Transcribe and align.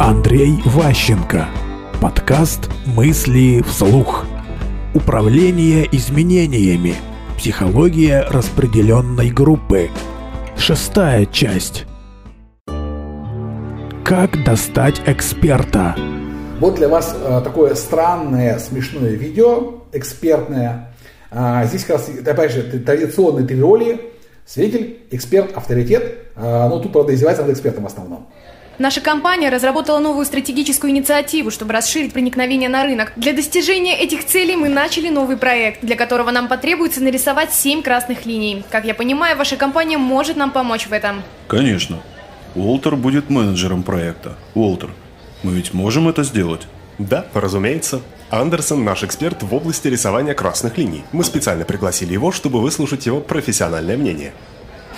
Андрей 0.00 0.62
Ващенко. 0.64 1.46
Подкаст 2.00 2.70
«Мысли 2.86 3.60
вслух». 3.60 4.24
Управление 4.94 5.86
изменениями. 5.94 6.94
Психология 7.36 8.22
распределенной 8.30 9.28
группы. 9.28 9.90
Шестая 10.56 11.26
часть. 11.26 11.84
Как 14.02 14.42
достать 14.42 15.02
эксперта? 15.04 15.94
Вот 16.60 16.76
для 16.76 16.88
вас 16.88 17.14
э, 17.14 17.42
такое 17.44 17.74
странное, 17.74 18.58
смешное 18.58 19.10
видео, 19.10 19.82
экспертное. 19.92 20.94
А, 21.30 21.66
здесь 21.66 21.84
как 21.84 21.98
раз, 21.98 22.08
опять 22.08 22.52
же, 22.52 22.62
традиционные 22.62 23.46
три 23.46 23.60
роли. 23.60 24.00
Свидетель, 24.46 25.02
эксперт, 25.10 25.54
авторитет. 25.54 26.32
А, 26.36 26.70
ну, 26.70 26.80
тут, 26.80 26.90
правда, 26.90 27.14
издевается 27.14 27.42
над 27.42 27.52
экспертом 27.52 27.84
в 27.84 27.88
основном. 27.88 28.28
Наша 28.80 29.02
компания 29.02 29.50
разработала 29.50 29.98
новую 29.98 30.24
стратегическую 30.24 30.90
инициативу, 30.90 31.50
чтобы 31.50 31.74
расширить 31.74 32.14
проникновение 32.14 32.70
на 32.70 32.82
рынок. 32.82 33.12
Для 33.14 33.34
достижения 33.34 33.94
этих 33.94 34.24
целей 34.24 34.56
мы 34.56 34.70
начали 34.70 35.10
новый 35.10 35.36
проект, 35.36 35.84
для 35.84 35.96
которого 35.96 36.30
нам 36.30 36.48
потребуется 36.48 37.02
нарисовать 37.02 37.52
7 37.52 37.82
красных 37.82 38.24
линий. 38.24 38.64
Как 38.70 38.86
я 38.86 38.94
понимаю, 38.94 39.36
ваша 39.36 39.56
компания 39.56 39.98
может 39.98 40.38
нам 40.38 40.50
помочь 40.50 40.86
в 40.86 40.94
этом. 40.94 41.22
Конечно. 41.46 42.00
Уолтер 42.54 42.96
будет 42.96 43.28
менеджером 43.28 43.82
проекта. 43.82 44.38
Уолтер, 44.54 44.88
мы 45.42 45.52
ведь 45.52 45.74
можем 45.74 46.08
это 46.08 46.24
сделать? 46.24 46.62
Да, 46.96 47.26
разумеется. 47.34 48.00
Андерсон– 48.30 48.82
наш 48.86 49.04
эксперт 49.04 49.42
в 49.42 49.54
области 49.54 49.88
рисования 49.88 50.32
красных 50.32 50.78
линий. 50.78 51.04
Мы 51.12 51.24
специально 51.24 51.66
пригласили 51.66 52.14
его, 52.14 52.32
чтобы 52.32 52.62
выслушать 52.62 53.04
его 53.04 53.20
профессиональное 53.20 53.98
мнение. 53.98 54.32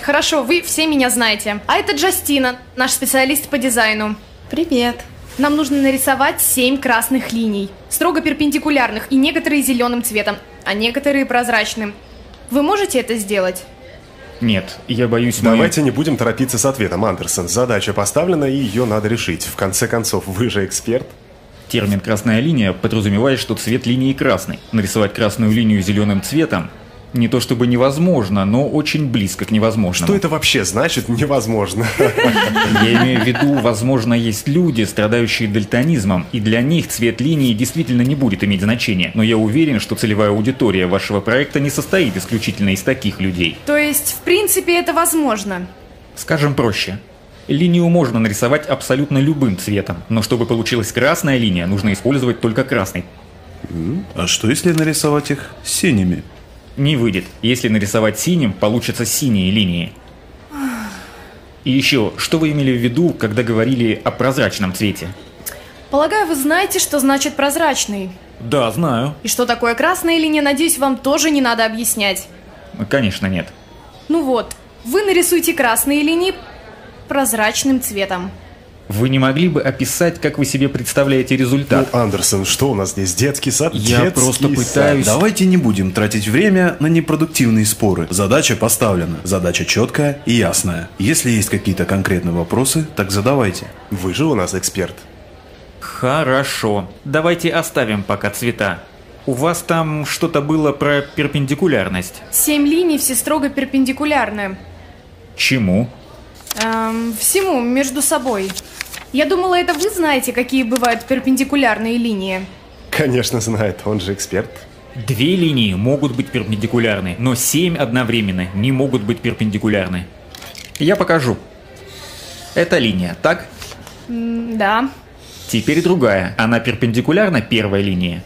Хорошо, 0.03 0.43
вы 0.43 0.61
все 0.61 0.85
меня 0.85 1.09
знаете. 1.09 1.61
А 1.65 1.77
это 1.77 1.95
Джастина, 1.95 2.57
наш 2.75 2.91
специалист 2.91 3.47
по 3.47 3.57
дизайну. 3.57 4.17
Привет. 4.51 4.97
Нам 5.37 5.55
нужно 5.55 5.81
нарисовать 5.81 6.41
семь 6.41 6.77
красных 6.77 7.31
линий, 7.31 7.69
строго 7.87 8.19
перпендикулярных, 8.19 9.07
и 9.11 9.15
некоторые 9.15 9.61
зеленым 9.61 10.03
цветом, 10.03 10.35
а 10.65 10.73
некоторые 10.73 11.25
прозрачным. 11.25 11.93
Вы 12.51 12.63
можете 12.63 12.99
это 12.99 13.15
сделать? 13.15 13.63
Нет, 14.41 14.77
я 14.89 15.07
боюсь, 15.07 15.41
мы... 15.41 15.51
Давайте 15.51 15.81
не 15.81 15.91
будем 15.91 16.17
торопиться 16.17 16.57
с 16.57 16.65
ответом, 16.65 17.05
Андерсон. 17.05 17.47
Задача 17.47 17.93
поставлена, 17.93 18.43
и 18.43 18.57
ее 18.57 18.83
надо 18.83 19.07
решить. 19.07 19.45
В 19.45 19.55
конце 19.55 19.87
концов, 19.87 20.27
вы 20.27 20.49
же 20.49 20.65
эксперт. 20.65 21.07
Термин 21.69 22.01
«красная 22.01 22.41
линия» 22.41 22.73
подразумевает, 22.73 23.39
что 23.39 23.55
цвет 23.55 23.85
линии 23.85 24.11
красный. 24.11 24.59
Нарисовать 24.73 25.13
красную 25.13 25.53
линию 25.53 25.81
зеленым 25.81 26.21
цветом 26.21 26.69
не 27.13 27.27
то 27.27 27.39
чтобы 27.39 27.67
невозможно, 27.67 28.45
но 28.45 28.67
очень 28.67 29.07
близко 29.07 29.45
к 29.45 29.51
невозможному. 29.51 30.07
Что 30.07 30.15
это 30.15 30.29
вообще 30.29 30.65
значит 30.65 31.09
невозможно? 31.09 31.85
Я 31.99 33.03
имею 33.03 33.21
в 33.21 33.25
виду, 33.25 33.53
возможно, 33.59 34.13
есть 34.13 34.47
люди, 34.47 34.83
страдающие 34.83 35.47
дальтонизмом, 35.47 36.25
и 36.31 36.39
для 36.39 36.61
них 36.61 36.87
цвет 36.87 37.21
линии 37.21 37.53
действительно 37.53 38.01
не 38.01 38.15
будет 38.15 38.43
иметь 38.43 38.61
значения. 38.61 39.11
Но 39.13 39.23
я 39.23 39.37
уверен, 39.37 39.79
что 39.79 39.95
целевая 39.95 40.29
аудитория 40.29 40.87
вашего 40.87 41.21
проекта 41.21 41.59
не 41.59 41.69
состоит 41.69 42.17
исключительно 42.17 42.69
из 42.69 42.81
таких 42.81 43.19
людей. 43.19 43.57
То 43.65 43.77
есть, 43.77 44.13
в 44.13 44.21
принципе, 44.21 44.79
это 44.79 44.93
возможно? 44.93 45.67
Скажем 46.15 46.53
проще. 46.53 46.99
Линию 47.47 47.87
можно 47.89 48.19
нарисовать 48.19 48.67
абсолютно 48.67 49.17
любым 49.17 49.57
цветом, 49.57 49.97
но 50.07 50.21
чтобы 50.21 50.45
получилась 50.45 50.91
красная 50.93 51.37
линия, 51.37 51.67
нужно 51.67 51.91
использовать 51.91 52.39
только 52.39 52.63
красный. 52.63 53.03
А 54.15 54.27
что 54.27 54.49
если 54.49 54.71
нарисовать 54.71 55.31
их 55.31 55.51
синими? 55.63 56.23
Не 56.77 56.95
выйдет. 56.95 57.25
Если 57.41 57.67
нарисовать 57.67 58.19
синим, 58.19 58.53
получатся 58.53 59.05
синие 59.05 59.51
линии. 59.51 59.93
И 61.63 61.71
еще, 61.71 62.13
что 62.17 62.39
вы 62.39 62.51
имели 62.51 62.71
в 62.71 62.81
виду, 62.81 63.11
когда 63.11 63.43
говорили 63.43 64.01
о 64.03 64.11
прозрачном 64.11 64.73
цвете? 64.73 65.09
Полагаю, 65.91 66.27
вы 66.27 66.35
знаете, 66.35 66.79
что 66.79 66.99
значит 66.99 67.35
прозрачный. 67.35 68.09
Да, 68.39 68.69
знаю. 68.71 69.13
И 69.23 69.27
что 69.27 69.45
такое 69.45 69.75
красная 69.75 70.17
линия, 70.17 70.41
надеюсь, 70.41 70.77
вам 70.77 70.97
тоже 70.97 71.29
не 71.29 71.39
надо 71.39 71.65
объяснять. 71.65 72.27
Конечно, 72.89 73.27
нет. 73.27 73.47
Ну 74.09 74.23
вот, 74.23 74.55
вы 74.83 75.03
нарисуйте 75.03 75.53
красные 75.53 76.01
линии 76.01 76.33
прозрачным 77.07 77.79
цветом. 77.79 78.31
Вы 78.89 79.09
не 79.09 79.17
могли 79.17 79.47
бы 79.47 79.61
описать, 79.61 80.19
как 80.19 80.37
вы 80.37 80.45
себе 80.45 80.67
представляете 80.67 81.37
результат? 81.37 81.89
Ну, 81.93 81.99
Андерсон, 81.99 82.45
что 82.45 82.69
у 82.69 82.75
нас 82.75 82.91
здесь? 82.91 83.13
Детский 83.15 83.49
сад? 83.49 83.73
Я 83.73 84.01
Детский 84.01 84.19
просто 84.21 84.47
сад. 84.47 84.55
пытаюсь... 84.55 85.05
Давайте 85.05 85.45
не 85.45 85.57
будем 85.57 85.91
тратить 85.91 86.27
время 86.27 86.75
на 86.79 86.87
непродуктивные 86.87 87.65
споры. 87.65 88.07
Задача 88.09 88.55
поставлена. 88.55 89.17
Задача 89.23 89.65
четкая 89.65 90.19
и 90.25 90.33
ясная. 90.33 90.89
Если 90.99 91.31
есть 91.31 91.49
какие-то 91.49 91.85
конкретные 91.85 92.33
вопросы, 92.33 92.85
так 92.95 93.09
задавайте. 93.11 93.67
Вы 93.89 94.13
же 94.13 94.25
у 94.25 94.35
нас 94.35 94.53
эксперт. 94.53 94.95
Хорошо. 95.79 96.89
Давайте 97.05 97.49
оставим 97.49 98.03
пока 98.03 98.29
цвета. 98.29 98.83
У 99.25 99.31
вас 99.33 99.61
там 99.61 100.05
что-то 100.05 100.41
было 100.41 100.73
про 100.73 101.01
перпендикулярность. 101.01 102.21
Семь 102.31 102.67
линий 102.67 102.97
все 102.97 103.15
строго 103.15 103.49
перпендикулярны. 103.49 104.57
Чему? 105.37 105.89
Эм, 106.61 107.13
всему 107.17 107.61
между 107.61 108.01
собой. 108.01 108.49
Я 109.11 109.25
думала, 109.25 109.55
это 109.55 109.73
вы 109.73 109.89
знаете, 109.89 110.33
какие 110.33 110.63
бывают 110.63 111.05
перпендикулярные 111.05 111.97
линии. 111.97 112.45
Конечно 112.89 113.39
знает, 113.41 113.81
он 113.85 113.99
же 113.99 114.13
эксперт. 114.13 114.49
Две 114.95 115.35
линии 115.35 115.73
могут 115.73 116.15
быть 116.15 116.29
перпендикулярны, 116.29 117.15
но 117.17 117.33
семь 117.35 117.75
одновременно 117.77 118.47
не 118.53 118.71
могут 118.71 119.01
быть 119.01 119.19
перпендикулярны. 119.19 120.05
Я 120.77 120.95
покажу. 120.95 121.37
Это 122.53 122.77
линия, 122.77 123.15
так? 123.21 123.47
М, 124.07 124.57
Да. 124.57 124.89
Теперь 125.47 125.81
другая. 125.83 126.33
Она 126.37 126.59
перпендикулярна 126.59 127.41
первой 127.41 127.81
линии? 127.83 128.21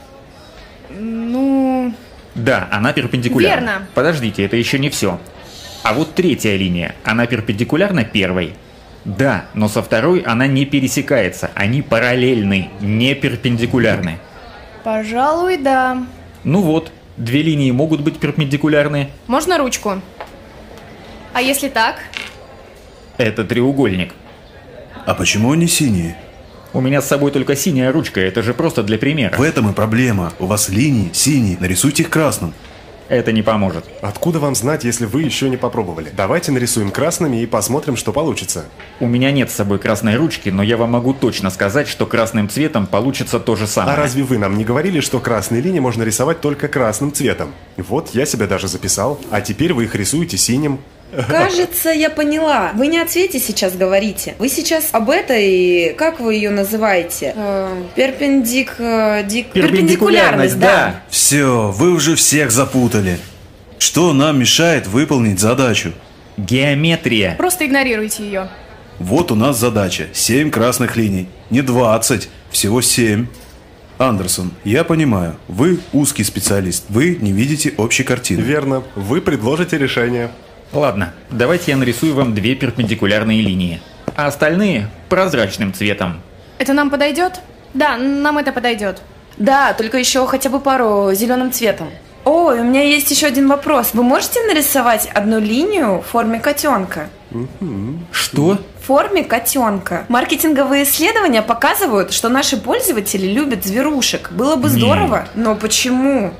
Ну, 0.89 1.93
Да, 2.35 2.67
она 2.71 2.93
перпендикулярна. 2.93 3.66
Верно. 3.71 3.87
Подождите, 3.95 4.43
это 4.45 4.55
еще 4.55 4.77
не 4.79 4.89
все. 4.89 5.19
А 5.87 5.93
вот 5.93 6.15
третья 6.15 6.53
линия, 6.57 6.95
она 7.05 7.27
перпендикулярна 7.27 8.03
первой? 8.03 8.55
Да, 9.05 9.45
но 9.53 9.69
со 9.69 9.81
второй 9.81 10.19
она 10.19 10.45
не 10.45 10.65
пересекается. 10.65 11.49
Они 11.55 11.81
параллельны, 11.81 12.67
не 12.81 13.15
перпендикулярны. 13.15 14.19
пожалуй, 14.83 15.55
да. 15.55 16.05
Ну 16.43 16.61
вот, 16.61 16.91
две 17.15 17.41
линии 17.41 17.71
могут 17.71 18.01
быть 18.01 18.19
перпендикулярны. 18.19 19.11
Можно 19.27 19.59
ручку? 19.59 20.01
А 21.31 21.41
если 21.41 21.69
так? 21.69 21.95
Это 23.17 23.45
треугольник. 23.45 24.13
А 25.05 25.13
почему 25.13 25.53
они 25.53 25.67
синие? 25.67 26.17
У 26.73 26.81
меня 26.81 27.01
с 27.01 27.07
собой 27.07 27.31
только 27.31 27.55
синяя 27.55 27.93
ручка, 27.93 28.19
это 28.19 28.43
же 28.43 28.53
просто 28.53 28.83
для 28.83 28.97
примера. 28.97 29.37
В 29.37 29.41
этом 29.41 29.69
и 29.69 29.73
проблема. 29.73 30.33
У 30.39 30.47
вас 30.47 30.67
линии 30.67 31.11
синие, 31.13 31.55
нарисуйте 31.61 32.03
их 32.03 32.09
красным. 32.09 32.53
Это 33.09 33.31
не 33.31 33.41
поможет. 33.41 33.85
Откуда 34.01 34.40
вам 34.40 34.56
знать, 34.56 34.84
если 34.84 35.06
вы 35.06 35.22
еще 35.22 35.50
не 35.50 35.57
попробовали? 35.57 36.12
Давайте 36.16 36.51
нарисуем 36.51 36.91
красными 36.91 37.41
и 37.41 37.45
посмотрим, 37.45 37.95
что 37.95 38.12
получится. 38.12 38.66
У 39.00 39.07
меня 39.07 39.31
нет 39.31 39.50
с 39.50 39.56
собой 39.56 39.79
красной 39.79 40.16
ручки, 40.16 40.50
но 40.50 40.62
я 40.62 40.78
вам 40.78 40.91
могу 40.91 41.13
точно 41.13 41.50
сказать, 41.50 41.88
что 41.88 42.06
красным 42.06 42.50
цветом 42.50 42.85
получится 42.85 43.40
то 43.40 43.56
же 43.56 43.66
самое. 43.67 43.96
А 43.96 44.00
разве 44.00 44.23
вы 44.23 44.38
нам 44.38 44.57
не 44.57 44.66
говорили, 44.66 45.00
что 45.00 45.19
красные 45.19 45.62
линии 45.62 45.79
можно 45.79 46.03
рисовать 46.03 46.41
только 46.41 46.67
красным 46.67 47.13
цветом? 47.13 47.53
Вот, 47.78 48.09
я 48.13 48.25
себя 48.25 48.47
даже 48.47 48.67
записал. 48.67 49.19
А 49.31 49.41
теперь 49.41 49.73
вы 49.73 49.85
их 49.85 49.96
рисуете 49.96 50.38
синим. 50.38 50.79
Кажется, 51.28 51.90
я 51.90 52.09
поняла. 52.09 52.72
Вы 52.75 52.88
не 52.88 53.00
о 53.00 53.06
цвете 53.06 53.40
сейчас 53.40 53.75
говорите. 53.75 54.35
Вы 54.40 54.50
сейчас 54.50 54.90
об 54.91 55.09
этой, 55.09 55.94
как 55.97 56.19
вы 56.19 56.35
ее 56.35 56.50
называете? 56.50 57.34
Э, 57.35 57.84
перпендик... 57.95 58.75
э, 58.78 59.23
дик- 59.25 59.51
Перпендикулярность, 59.53 60.59
да. 60.59 61.01
Все, 61.09 61.72
вы 61.72 61.91
уже 61.94 62.16
всех 62.16 62.51
запутали. 62.51 63.19
Что 63.79 64.12
нам 64.13 64.40
мешает 64.40 64.88
выполнить 64.88 65.40
задачу? 65.40 65.94
Геометрия. 66.38 67.35
Просто 67.38 67.66
игнорируйте 67.66 68.23
ее. 68.23 68.50
Вот 69.00 69.31
у 69.31 69.35
нас 69.35 69.57
задача. 69.57 70.08
7 70.14 70.49
красных 70.52 70.96
линий. 70.97 71.28
Не 71.49 71.61
20, 71.61 72.29
всего 72.52 72.81
7. 72.81 73.28
Андерсон, 73.99 74.52
я 74.64 74.84
понимаю, 74.84 75.37
вы 75.47 75.79
узкий 75.91 76.23
специалист, 76.23 76.84
вы 76.90 77.17
не 77.20 77.31
видите 77.31 77.73
общей 77.78 78.03
картины. 78.03 78.41
Верно. 78.41 78.84
Вы 78.96 79.22
предложите 79.22 79.78
решение. 79.79 80.29
Ладно, 80.73 81.14
давайте 81.31 81.72
я 81.72 81.78
нарисую 81.78 82.14
вам 82.14 82.34
две 82.34 82.55
перпендикулярные 82.55 83.41
линии. 83.41 83.81
А 84.16 84.28
остальные 84.28 84.90
прозрачным 85.09 85.73
цветом. 85.73 86.22
Это 86.59 86.73
нам 86.73 86.90
подойдет? 86.90 87.40
Да, 87.73 87.97
нам 87.97 88.37
это 88.37 88.52
подойдет. 88.52 89.02
Да, 89.37 89.73
только 89.73 89.97
еще 89.97 90.25
хотя 90.28 90.49
бы 90.49 90.59
пару 90.59 91.14
зеленым 91.14 91.52
цветом. 91.52 91.90
Ой, 92.25 92.59
у 92.59 92.64
меня 92.64 92.81
есть 92.84 93.09
еще 93.11 93.28
один 93.28 93.47
вопрос. 93.47 93.91
Вы 93.93 94.03
можете 94.03 94.41
нарисовать 94.46 95.08
одну 95.14 95.40
линию 95.40 96.02
в 96.02 96.11
форме 96.11 96.40
котенка? 96.40 97.09
Что? 98.11 98.58
В 98.81 98.85
форме 98.85 99.23
котенка. 99.23 100.05
Маркетинговые 100.09 100.84
исследования 100.84 101.41
показывают, 101.41 102.11
что 102.11 102.28
наши 102.29 102.58
пользователи 102.58 103.28
любят 103.28 103.64
зверушек. 103.66 104.31
Было 104.31 104.55
бы 104.55 104.69
Не. 104.69 104.75
здорово, 104.75 105.28
но 105.35 105.55
почему? 105.55 106.34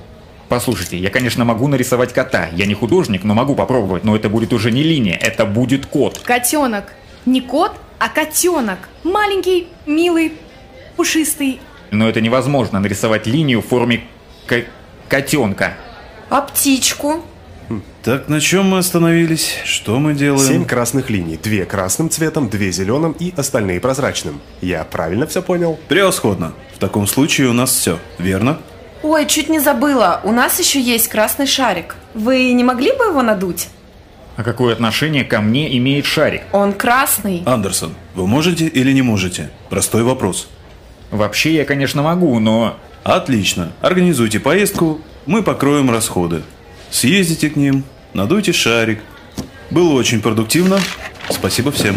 Послушайте, 0.50 0.98
я, 0.98 1.10
конечно, 1.10 1.44
могу 1.44 1.68
нарисовать 1.68 2.14
кота. 2.14 2.48
Я 2.54 2.66
не 2.66 2.74
художник, 2.74 3.24
но 3.24 3.34
могу 3.34 3.54
попробовать. 3.56 4.04
Но 4.06 4.16
это 4.16 4.30
будет 4.30 4.54
уже 4.54 4.72
не 4.72 4.82
линия, 4.84 5.18
это 5.18 5.46
будет 5.46 5.86
кот. 5.86 6.20
Котенок. 6.20 6.94
Не 7.26 7.42
кот, 7.42 7.74
а 8.00 8.08
котенок. 8.08 8.80
Маленький, 9.04 9.68
милый, 9.86 10.34
пушистый. 10.96 11.60
Но 11.92 12.08
это 12.08 12.22
невозможно 12.22 12.80
нарисовать 12.80 13.28
линию 13.28 13.62
в 13.62 13.66
форме 13.68 14.04
ко- 14.46 14.64
котенка. 15.10 15.74
А 16.30 16.42
птичку? 16.42 17.24
Так, 18.04 18.30
на 18.30 18.40
чем 18.40 18.70
мы 18.70 18.78
остановились? 18.78 19.58
Что 19.66 20.00
мы 20.00 20.14
делаем? 20.14 20.48
Семь 20.48 20.66
красных 20.66 21.10
линий. 21.10 21.36
Две 21.36 21.66
красным 21.66 22.10
цветом, 22.10 22.48
две 22.48 22.72
зеленым 22.72 23.12
и 23.20 23.34
остальные 23.36 23.82
прозрачным. 23.82 24.40
Я 24.62 24.86
правильно 24.86 25.28
все 25.28 25.42
понял? 25.42 25.78
Превосходно. 25.90 26.54
В 26.74 26.80
таком 26.80 27.06
случае 27.08 27.50
у 27.50 27.54
нас 27.54 27.72
все, 27.72 28.00
верно? 28.18 28.60
Ой, 29.04 29.26
чуть 29.28 29.50
не 29.50 29.60
забыла. 29.60 30.22
У 30.24 30.32
нас 30.32 30.60
еще 30.60 30.82
есть 30.82 31.08
красный 31.08 31.46
шарик. 31.46 31.96
Вы 32.14 32.52
не 32.54 32.64
могли 32.64 32.92
бы 32.92 33.06
его 33.06 33.22
надуть? 33.22 33.68
А 34.36 34.44
какое 34.44 34.74
отношение 34.74 35.24
ко 35.24 35.42
мне 35.42 35.76
имеет 35.78 36.06
шарик? 36.06 36.44
Он 36.52 36.74
красный. 36.74 37.44
Андерсон, 37.46 37.96
вы 38.14 38.28
можете 38.28 38.68
или 38.68 38.92
не 38.92 39.02
можете? 39.02 39.50
Простой 39.70 40.04
вопрос. 40.04 40.48
Вообще 41.12 41.56
я, 41.56 41.66
конечно, 41.66 42.02
могу, 42.02 42.40
но... 42.40 42.78
Отлично. 43.04 43.72
Организуйте 43.82 44.40
поездку, 44.40 45.00
мы 45.26 45.42
покроем 45.42 45.90
расходы. 45.90 46.44
Съездите 46.92 47.50
к 47.50 47.56
ним, 47.56 47.84
надуйте 48.14 48.52
шарик. 48.52 49.00
Было 49.72 49.94
очень 49.94 50.22
продуктивно. 50.22 50.80
Спасибо 51.30 51.72
всем. 51.72 51.96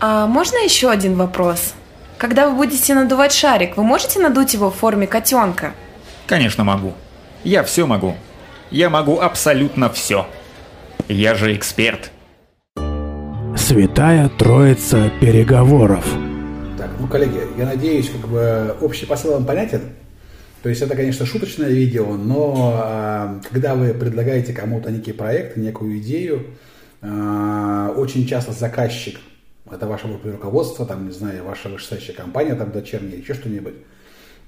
А 0.00 0.26
можно 0.26 0.56
еще 0.58 0.90
один 0.90 1.16
вопрос? 1.16 1.74
Когда 2.18 2.48
вы 2.48 2.56
будете 2.56 2.94
надувать 2.94 3.32
шарик, 3.32 3.76
вы 3.76 3.84
можете 3.84 4.18
надуть 4.18 4.52
его 4.52 4.72
в 4.72 4.74
форме 4.74 5.06
котенка? 5.06 5.72
Конечно, 6.26 6.64
могу. 6.64 6.94
Я 7.44 7.62
все 7.62 7.86
могу. 7.86 8.16
Я 8.72 8.90
могу 8.90 9.20
абсолютно 9.20 9.88
все. 9.88 10.26
Я 11.06 11.36
же 11.36 11.54
эксперт. 11.54 12.10
Святая 13.56 14.28
Троица 14.30 15.12
переговоров. 15.20 16.04
Так, 16.76 16.90
ну, 16.98 17.06
коллеги, 17.06 17.40
я 17.56 17.66
надеюсь, 17.66 18.10
как 18.10 18.28
бы 18.28 18.76
общий 18.80 19.06
посыл 19.06 19.34
вам 19.34 19.46
понятен. 19.46 19.82
То 20.64 20.68
есть 20.68 20.82
это, 20.82 20.96
конечно, 20.96 21.24
шуточное 21.24 21.68
видео, 21.68 22.16
но 22.16 22.80
а, 22.82 23.40
когда 23.48 23.76
вы 23.76 23.94
предлагаете 23.94 24.52
кому-то 24.52 24.90
некий 24.90 25.12
проект, 25.12 25.56
некую 25.56 25.98
идею, 25.98 26.46
а, 27.00 27.94
очень 27.96 28.26
часто 28.26 28.50
заказчик, 28.50 29.20
это 29.72 29.86
ваше 29.86 30.06
руководство, 30.06 30.86
там, 30.86 31.06
не 31.06 31.12
знаю, 31.12 31.44
ваша 31.44 31.68
вышестоящая 31.68 32.14
компания, 32.14 32.54
там, 32.54 32.72
дочерняя, 32.72 33.16
еще 33.16 33.34
что-нибудь, 33.34 33.74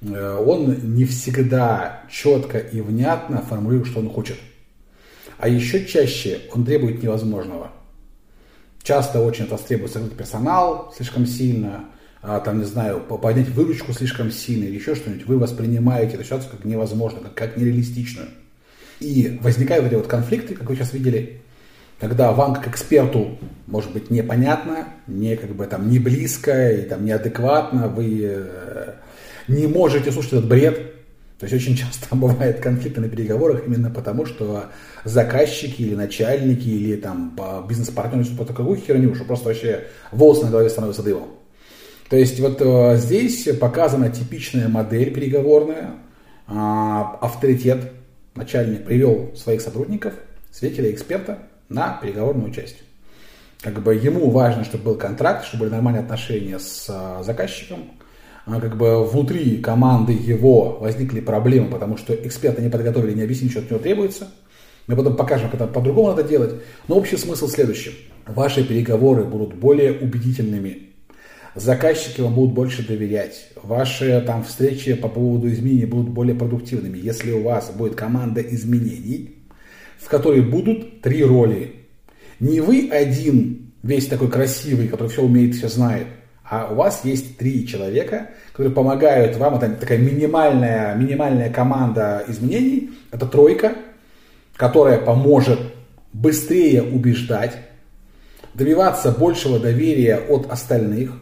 э, 0.01 0.43
он 0.45 0.95
не 0.95 1.05
всегда 1.05 2.03
четко 2.09 2.57
и 2.57 2.81
внятно 2.81 3.41
формулирует, 3.41 3.87
что 3.87 3.99
он 3.99 4.09
хочет. 4.09 4.37
А 5.37 5.47
еще 5.47 5.85
чаще 5.85 6.41
он 6.53 6.65
требует 6.65 7.01
невозможного. 7.01 7.71
Часто 8.83 9.19
очень 9.19 9.45
это 9.45 9.57
требует 9.57 9.91
закрыть 9.91 10.13
персонал 10.13 10.93
слишком 10.95 11.25
сильно, 11.25 11.85
а, 12.21 12.39
там, 12.39 12.59
не 12.59 12.65
знаю, 12.65 12.99
по- 12.99 13.17
поднять 13.17 13.49
выручку 13.49 13.93
слишком 13.93 14.31
сильно 14.31 14.65
или 14.65 14.75
еще 14.75 14.95
что-нибудь. 14.95 15.25
Вы 15.25 15.37
воспринимаете 15.37 16.15
эту 16.15 16.23
ситуацию 16.23 16.51
как 16.51 16.65
невозможно, 16.65 17.19
как, 17.21 17.33
как 17.33 17.57
нереалистичную. 17.57 18.29
И 18.99 19.39
возникают 19.41 19.83
вот 19.83 19.91
эти 19.91 19.97
вот 19.97 20.07
конфликты, 20.07 20.53
как 20.53 20.69
вы 20.69 20.75
сейчас 20.75 20.93
видели, 20.93 21.40
когда 22.01 22.31
вам 22.31 22.55
как 22.55 22.67
эксперту 22.67 23.37
может 23.67 23.93
быть 23.93 24.09
непонятно, 24.09 24.87
не 25.05 25.35
как 25.37 25.51
бы 25.51 25.67
там 25.67 25.87
не 25.87 25.99
близко 25.99 26.71
и 26.71 26.81
там 26.81 27.05
неадекватно, 27.05 27.87
вы 27.87 28.21
э, 28.23 28.93
не 29.47 29.67
можете 29.67 30.11
слушать 30.11 30.33
этот 30.33 30.47
бред. 30.47 30.95
То 31.37 31.45
есть 31.45 31.53
очень 31.53 31.77
часто 31.77 32.15
бывают 32.15 32.59
конфликты 32.59 33.01
на 33.01 33.07
переговорах 33.07 33.67
именно 33.67 33.91
потому, 33.91 34.25
что 34.25 34.65
заказчики 35.05 35.83
или 35.83 35.93
начальники 35.93 36.67
или 36.67 36.95
там 36.95 37.37
бизнес-партнеры 37.69 38.23
несут 38.23 38.35
просто 38.35 38.55
какую 38.55 38.77
херню, 38.77 39.13
что 39.13 39.23
просто 39.23 39.49
вообще 39.49 39.83
волосы 40.11 40.45
на 40.45 40.51
голове 40.51 40.71
становятся 40.71 41.03
дымом. 41.03 41.29
То 42.09 42.17
есть 42.17 42.39
вот 42.39 42.59
э, 42.61 42.97
здесь 42.97 43.47
показана 43.59 44.09
типичная 44.09 44.67
модель 44.67 45.13
переговорная. 45.13 45.91
А, 46.47 47.19
авторитет 47.21 47.91
начальник 48.33 48.85
привел 48.85 49.31
своих 49.35 49.61
сотрудников, 49.61 50.15
свидетеля, 50.51 50.91
эксперта 50.91 51.37
на 51.71 51.99
переговорную 52.01 52.51
часть. 52.53 52.77
Как 53.61 53.81
бы 53.81 53.93
ему 53.93 54.29
важно, 54.31 54.63
чтобы 54.63 54.85
был 54.85 54.95
контракт, 54.95 55.45
чтобы 55.45 55.65
были 55.65 55.71
нормальные 55.71 56.03
отношения 56.03 56.59
с 56.59 56.87
а, 56.89 57.21
заказчиком. 57.23 57.91
А, 58.45 58.59
как 58.59 58.75
бы 58.75 59.05
внутри 59.05 59.57
команды 59.57 60.13
его 60.13 60.79
возникли 60.79 61.19
проблемы, 61.19 61.69
потому 61.69 61.97
что 61.97 62.13
эксперты 62.13 62.61
не 62.61 62.69
подготовили, 62.69 63.13
не 63.13 63.21
объяснили, 63.21 63.51
что 63.51 63.59
от 63.59 63.69
него 63.69 63.79
требуется. 63.79 64.27
Мы 64.87 64.95
потом 64.95 65.15
покажем, 65.15 65.49
как 65.49 65.61
это 65.61 65.67
по-другому 65.67 66.09
надо 66.09 66.23
делать. 66.23 66.55
Но 66.87 66.97
общий 66.97 67.17
смысл 67.17 67.47
следующий. 67.47 68.09
Ваши 68.25 68.63
переговоры 68.63 69.23
будут 69.25 69.53
более 69.53 69.93
убедительными. 69.93 70.89
Заказчики 71.53 72.21
вам 72.21 72.33
будут 72.33 72.55
больше 72.55 72.87
доверять. 72.87 73.49
Ваши 73.61 74.23
там 74.25 74.43
встречи 74.43 74.95
по 74.95 75.07
поводу 75.07 75.51
изменений 75.51 75.85
будут 75.85 76.09
более 76.09 76.33
продуктивными. 76.33 76.97
Если 76.97 77.31
у 77.31 77.43
вас 77.43 77.71
будет 77.71 77.95
команда 77.95 78.41
изменений, 78.41 79.40
в 80.01 80.09
которой 80.09 80.41
будут 80.41 81.01
три 81.01 81.23
роли. 81.23 81.75
Не 82.39 82.59
вы 82.59 82.89
один, 82.91 83.71
весь 83.83 84.07
такой 84.07 84.29
красивый, 84.29 84.87
который 84.87 85.09
все 85.09 85.23
умеет, 85.23 85.55
все 85.55 85.67
знает, 85.67 86.07
а 86.43 86.69
у 86.71 86.75
вас 86.75 87.05
есть 87.05 87.37
три 87.37 87.65
человека, 87.67 88.31
которые 88.51 88.73
помогают 88.73 89.37
вам. 89.37 89.55
Это 89.55 89.69
такая 89.69 89.99
минимальная, 89.99 90.95
минимальная 90.95 91.49
команда 91.49 92.25
изменений. 92.27 92.91
Это 93.11 93.25
тройка, 93.25 93.73
которая 94.57 94.97
поможет 94.97 95.59
быстрее 96.11 96.83
убеждать, 96.83 97.55
добиваться 98.53 99.11
большего 99.11 99.59
доверия 99.59 100.17
от 100.17 100.51
остальных, 100.51 101.13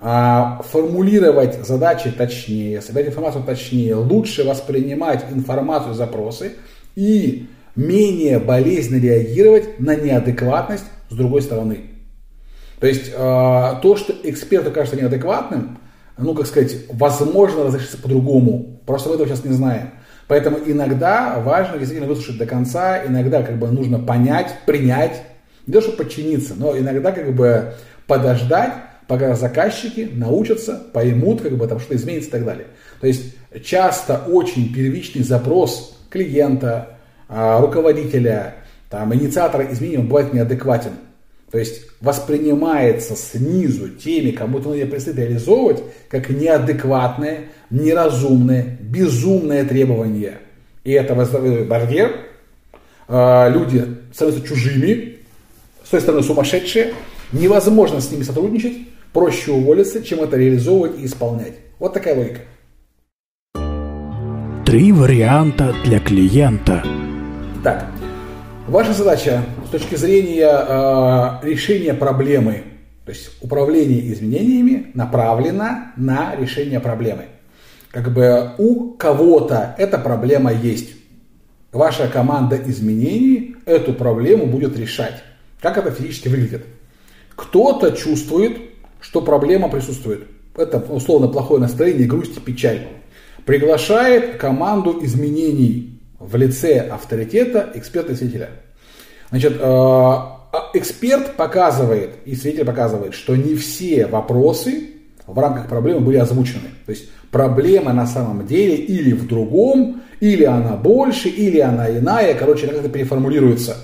а, 0.00 0.62
формулировать 0.70 1.66
задачи 1.66 2.10
точнее, 2.10 2.80
собирать 2.80 3.08
информацию 3.08 3.42
точнее, 3.44 3.96
лучше 3.96 4.44
воспринимать 4.44 5.26
информацию, 5.30 5.94
запросы 5.94 6.52
и 6.94 7.48
менее 7.78 8.40
болезненно 8.40 9.00
реагировать 9.00 9.78
на 9.78 9.94
неадекватность 9.94 10.84
с 11.08 11.14
другой 11.14 11.42
стороны. 11.42 11.82
То 12.80 12.86
есть 12.88 13.08
э, 13.08 13.14
то, 13.14 13.96
что 13.96 14.14
эксперту 14.24 14.72
кажется 14.72 15.00
неадекватным, 15.00 15.78
ну, 16.16 16.34
как 16.34 16.46
сказать, 16.46 16.76
возможно 16.92 17.64
разрешится 17.64 17.96
по-другому. 17.98 18.80
Просто 18.84 19.08
мы 19.08 19.14
этого 19.14 19.28
сейчас 19.28 19.44
не 19.44 19.52
знаем. 19.52 19.90
Поэтому 20.26 20.58
иногда 20.66 21.38
важно 21.38 21.78
действительно 21.78 22.08
выслушать 22.08 22.38
до 22.38 22.46
конца, 22.46 23.04
иногда 23.06 23.42
как 23.42 23.58
бы 23.58 23.68
нужно 23.68 24.00
понять, 24.00 24.52
принять, 24.66 25.22
не 25.66 25.72
то, 25.72 25.80
чтобы 25.80 25.98
подчиниться, 25.98 26.54
но 26.56 26.76
иногда 26.76 27.12
как 27.12 27.32
бы 27.34 27.74
подождать, 28.08 28.72
пока 29.06 29.34
заказчики 29.36 30.10
научатся, 30.12 30.82
поймут, 30.92 31.42
как 31.42 31.56
бы 31.56 31.66
там 31.68 31.78
что 31.78 31.94
изменится 31.94 32.28
и 32.28 32.32
так 32.32 32.44
далее. 32.44 32.66
То 33.00 33.06
есть 33.06 33.36
часто 33.64 34.22
очень 34.26 34.74
первичный 34.74 35.22
запрос 35.22 35.96
клиента, 36.10 36.97
руководителя, 37.28 38.56
там, 38.90 39.14
инициатора 39.14 39.70
изменений, 39.72 39.98
он 39.98 40.08
бывает 40.08 40.32
неадекватен. 40.32 40.92
То 41.50 41.58
есть 41.58 41.82
воспринимается 42.00 43.16
снизу 43.16 43.88
теми, 43.88 44.32
кому 44.32 44.58
это 44.58 44.86
предстоит 44.86 45.18
реализовывать, 45.18 45.82
как 46.08 46.28
неадекватное, 46.28 47.44
неразумное, 47.70 48.78
безумное 48.80 49.64
требование. 49.64 50.38
И 50.84 50.92
это 50.92 51.14
вызывает 51.14 51.66
барьер. 51.68 52.16
А, 53.08 53.48
Люди 53.48 53.84
становятся 54.12 54.46
чужими, 54.46 55.16
с 55.84 55.88
той 55.90 56.00
стороны 56.00 56.22
сумасшедшие. 56.22 56.92
Невозможно 57.32 58.00
с 58.00 58.10
ними 58.10 58.22
сотрудничать. 58.22 58.76
Проще 59.12 59.52
уволиться, 59.52 60.02
чем 60.02 60.20
это 60.20 60.36
реализовывать 60.36 61.00
и 61.00 61.06
исполнять. 61.06 61.54
Вот 61.78 61.94
такая 61.94 62.14
логика. 62.14 62.40
Три 64.66 64.92
варианта 64.92 65.74
для 65.84 65.98
клиента. 65.98 66.84
Так, 67.64 67.86
ваша 68.68 68.92
задача 68.92 69.42
с 69.66 69.70
точки 69.70 69.96
зрения 69.96 70.46
э, 70.46 71.44
решения 71.44 71.92
проблемы, 71.92 72.62
то 73.04 73.10
есть 73.10 73.30
управление 73.40 74.12
изменениями, 74.12 74.92
направлена 74.94 75.92
на 75.96 76.36
решение 76.36 76.78
проблемы. 76.78 77.24
Как 77.90 78.12
бы 78.12 78.52
у 78.58 78.92
кого-то 78.92 79.74
эта 79.76 79.98
проблема 79.98 80.52
есть. 80.52 80.94
Ваша 81.72 82.06
команда 82.06 82.56
изменений 82.66 83.56
эту 83.66 83.92
проблему 83.92 84.46
будет 84.46 84.78
решать. 84.78 85.24
Как 85.60 85.78
это 85.78 85.90
физически 85.90 86.28
выглядит? 86.28 86.64
Кто-то 87.34 87.90
чувствует, 87.90 88.56
что 89.00 89.20
проблема 89.20 89.68
присутствует. 89.68 90.28
Это 90.56 90.78
условно 90.78 91.26
плохое 91.26 91.60
настроение, 91.60 92.06
грусть 92.06 92.36
и 92.36 92.40
печаль. 92.40 92.86
Приглашает 93.44 94.36
команду 94.36 95.00
изменений 95.02 95.97
в 96.18 96.36
лице 96.36 96.80
авторитета 96.80 97.70
эксперта 97.74 98.12
и 98.12 98.16
свидетеля. 98.16 98.50
Значит, 99.30 99.54
э, 99.60 99.62
а 100.50 100.70
эксперт 100.72 101.36
показывает, 101.36 102.10
и 102.24 102.34
свидетель 102.34 102.64
показывает, 102.64 103.14
что 103.14 103.36
не 103.36 103.54
все 103.54 104.06
вопросы 104.06 104.90
в 105.26 105.38
рамках 105.38 105.68
проблемы 105.68 106.00
были 106.00 106.16
озвучены. 106.16 106.70
То 106.86 106.92
есть 106.92 107.10
проблема 107.30 107.92
на 107.92 108.06
самом 108.06 108.46
деле 108.46 108.76
или 108.76 109.12
в 109.12 109.26
другом, 109.26 110.02
или 110.20 110.44
она 110.44 110.76
больше, 110.76 111.28
или 111.28 111.58
она 111.60 111.90
иная. 111.90 112.34
Короче, 112.34 112.66
как 112.66 112.78
это 112.78 112.88
переформулируется. 112.88 113.76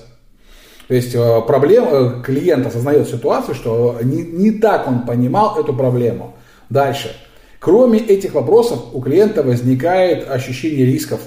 То 0.88 0.94
есть 0.94 1.14
э, 1.14 1.40
проблема, 1.46 1.88
э, 1.90 2.22
клиент 2.22 2.66
осознает 2.66 3.08
ситуацию, 3.08 3.54
что 3.54 3.98
не, 4.02 4.22
не 4.22 4.50
так 4.52 4.88
он 4.88 5.06
понимал 5.06 5.58
эту 5.58 5.74
проблему. 5.74 6.34
Дальше. 6.70 7.14
Кроме 7.58 7.98
этих 7.98 8.34
вопросов 8.34 8.80
у 8.92 9.00
клиента 9.00 9.42
возникает 9.42 10.30
ощущение 10.30 10.84
рисков. 10.84 11.20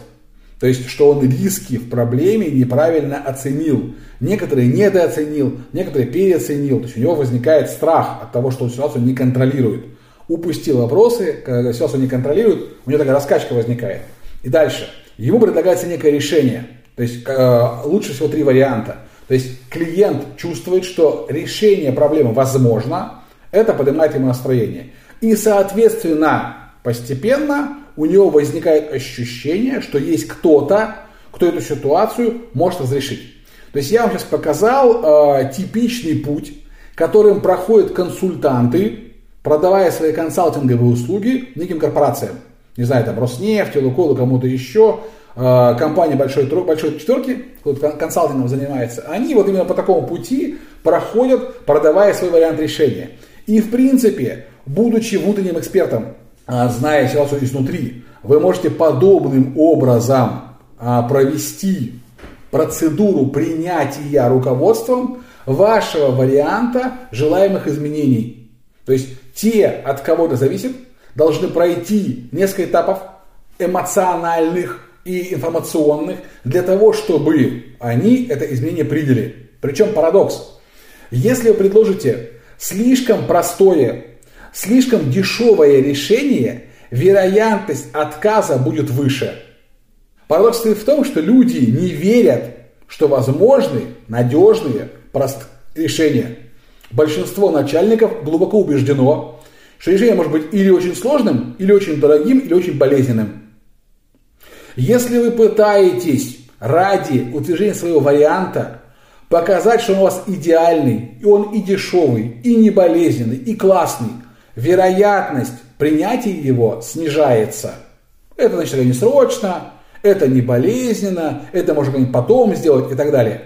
То 0.60 0.66
есть, 0.66 0.88
что 0.88 1.12
он 1.12 1.22
риски 1.22 1.78
в 1.78 1.90
проблеме 1.90 2.48
неправильно 2.48 3.18
оценил. 3.18 3.94
Некоторые 4.20 4.68
недооценил, 4.68 5.58
некоторые 5.72 6.08
переоценил. 6.08 6.80
То 6.80 6.86
есть, 6.86 6.98
у 6.98 7.00
него 7.00 7.16
возникает 7.16 7.70
страх 7.70 8.20
от 8.24 8.32
того, 8.32 8.50
что 8.50 8.64
он 8.64 8.72
ситуацию 8.72 9.04
не 9.04 9.14
контролирует. 9.14 9.86
Упустил 10.28 10.80
вопросы, 10.80 11.36
когда 11.46 11.72
ситуацию 11.72 12.02
не 12.02 12.08
контролирует, 12.08 12.70
у 12.86 12.90
него 12.90 12.98
такая 12.98 13.14
раскачка 13.14 13.54
возникает. 13.54 14.02
И 14.44 14.50
дальше. 14.50 14.90
Ему 15.18 15.40
предлагается 15.40 15.88
некое 15.88 16.12
решение. 16.12 16.68
То 16.96 17.04
есть, 17.04 17.24
э, 17.28 17.68
лучше 17.86 18.14
всего 18.14 18.28
три 18.28 18.44
варианта. 18.44 18.98
То 19.28 19.36
есть, 19.36 19.70
клиент 19.70 20.38
чувствует, 20.38 20.86
что 20.86 21.28
решение 21.30 21.92
проблемы 21.92 22.34
возможно, 22.34 23.22
это 23.52 23.74
поднимает 23.74 24.16
ему 24.16 24.28
настроение. 24.28 24.88
И, 25.22 25.36
соответственно, 25.36 26.72
постепенно 26.84 27.78
у 27.98 28.06
него 28.06 28.30
возникает 28.30 28.94
ощущение, 28.94 29.82
что 29.82 29.98
есть 29.98 30.28
кто-то, 30.28 30.96
кто 31.32 31.48
эту 31.48 31.62
ситуацию 31.62 32.44
может 32.54 32.82
разрешить. 32.82 33.34
То 33.74 33.80
есть 33.80 33.92
я 33.92 34.04
вам 34.04 34.12
сейчас 34.12 34.24
показал 34.24 35.42
э, 35.42 35.52
типичный 35.54 36.16
путь, 36.16 36.54
которым 36.96 37.42
проходят 37.42 37.92
консультанты, 37.92 39.14
продавая 39.44 39.92
свои 39.92 40.14
консалтинговые 40.14 40.94
услуги 40.94 41.50
неким 41.56 41.80
корпорациям. 41.80 42.36
Не 42.78 42.86
знаю, 42.86 43.06
там 43.06 43.20
Роснефть, 43.20 43.76
Лукойл, 43.76 44.16
кому-то 44.16 44.48
еще, 44.48 45.02
э, 45.36 45.76
компания 45.78 46.16
большой, 46.16 46.46
большой 46.46 47.00
четверки, 47.00 47.46
консалтингом 48.00 48.48
занимается, 48.48 49.04
они 49.10 49.36
вот 49.36 49.50
именно 49.50 49.66
по 49.66 49.74
такому 49.74 50.08
пути 50.08 50.58
проходят, 50.84 51.66
продавая 51.66 52.14
свой 52.14 52.30
вариант 52.30 52.60
решения. 52.60 53.10
И 53.48 53.60
в 53.60 53.72
принципе, 53.72 54.46
будучи 54.66 55.16
внутренним 55.16 55.60
экспертом, 55.60 56.16
зная 56.48 57.08
ситуацию 57.08 57.44
изнутри, 57.44 58.04
вы 58.24 58.40
можете 58.40 58.70
подобным 58.70 59.54
образом 59.58 60.56
а, 60.80 61.04
провести 61.04 62.00
процедуру 62.52 63.28
принятия 63.28 64.28
руководством 64.28 65.24
вашего 65.46 66.12
варианта 66.12 66.94
желаемых 67.12 67.68
изменений. 67.68 68.52
То 68.86 68.94
есть 68.94 69.10
те, 69.34 69.68
от 69.68 70.02
кого 70.02 70.26
это 70.26 70.36
зависит, 70.36 70.72
должны 71.16 71.48
пройти 71.48 72.30
несколько 72.32 72.66
этапов 72.66 73.00
эмоциональных 73.60 74.82
и 75.04 75.34
информационных 75.34 76.20
для 76.44 76.62
того, 76.62 76.94
чтобы 76.94 77.64
они 77.80 78.26
это 78.28 78.46
изменение 78.54 78.86
приняли. 78.86 79.50
Причем 79.62 79.94
парадокс. 79.94 80.60
Если 81.12 81.50
вы 81.50 81.56
предложите 81.56 82.32
слишком 82.58 83.26
простое, 83.26 84.06
слишком 84.58 85.12
дешевое 85.12 85.82
решение, 85.82 86.64
вероятность 86.90 87.88
отказа 87.94 88.58
будет 88.58 88.90
выше. 88.90 89.44
Парадокс 90.28 90.66
в 90.66 90.84
том, 90.84 91.06
что 91.06 91.22
люди 91.22 91.58
не 91.60 91.90
верят, 91.90 92.56
что 92.88 93.08
возможны 93.08 93.82
надежные 94.08 94.90
прост... 95.12 95.48
решения. 95.76 96.38
Большинство 96.90 97.52
начальников 97.52 98.24
глубоко 98.24 98.60
убеждено, 98.60 99.42
что 99.78 99.92
решение 99.92 100.16
может 100.16 100.32
быть 100.32 100.54
или 100.54 100.70
очень 100.70 100.96
сложным, 100.96 101.56
или 101.60 101.72
очень 101.72 102.00
дорогим, 102.00 102.40
или 102.40 102.54
очень 102.54 102.78
болезненным. 102.78 103.44
Если 104.76 105.18
вы 105.18 105.32
пытаетесь 105.32 106.40
ради 106.60 107.30
утверждения 107.34 107.74
своего 107.74 108.00
варианта 108.00 108.82
показать, 109.30 109.82
что 109.82 109.94
он 109.94 110.00
у 110.00 110.04
вас 110.04 110.24
идеальный, 110.28 111.12
и 111.20 111.26
он 111.26 111.54
и 111.54 111.62
дешевый, 111.62 112.38
и 112.44 112.56
не 112.56 112.70
болезненный, 112.70 113.38
и 113.38 113.56
классный, 113.56 114.10
вероятность 114.58 115.54
принятия 115.78 116.32
его 116.32 116.82
снижается. 116.82 117.76
Это 118.36 118.56
значит, 118.56 118.74
это 118.74 118.84
не 118.84 118.94
срочно, 118.94 119.72
это 120.02 120.28
не 120.28 120.42
болезненно, 120.42 121.44
это 121.54 121.74
можно 121.74 121.94
как-нибудь 121.94 122.14
потом 122.14 122.56
сделать 122.56 122.92
и 122.92 122.96
так 122.96 123.12
далее. 123.12 123.42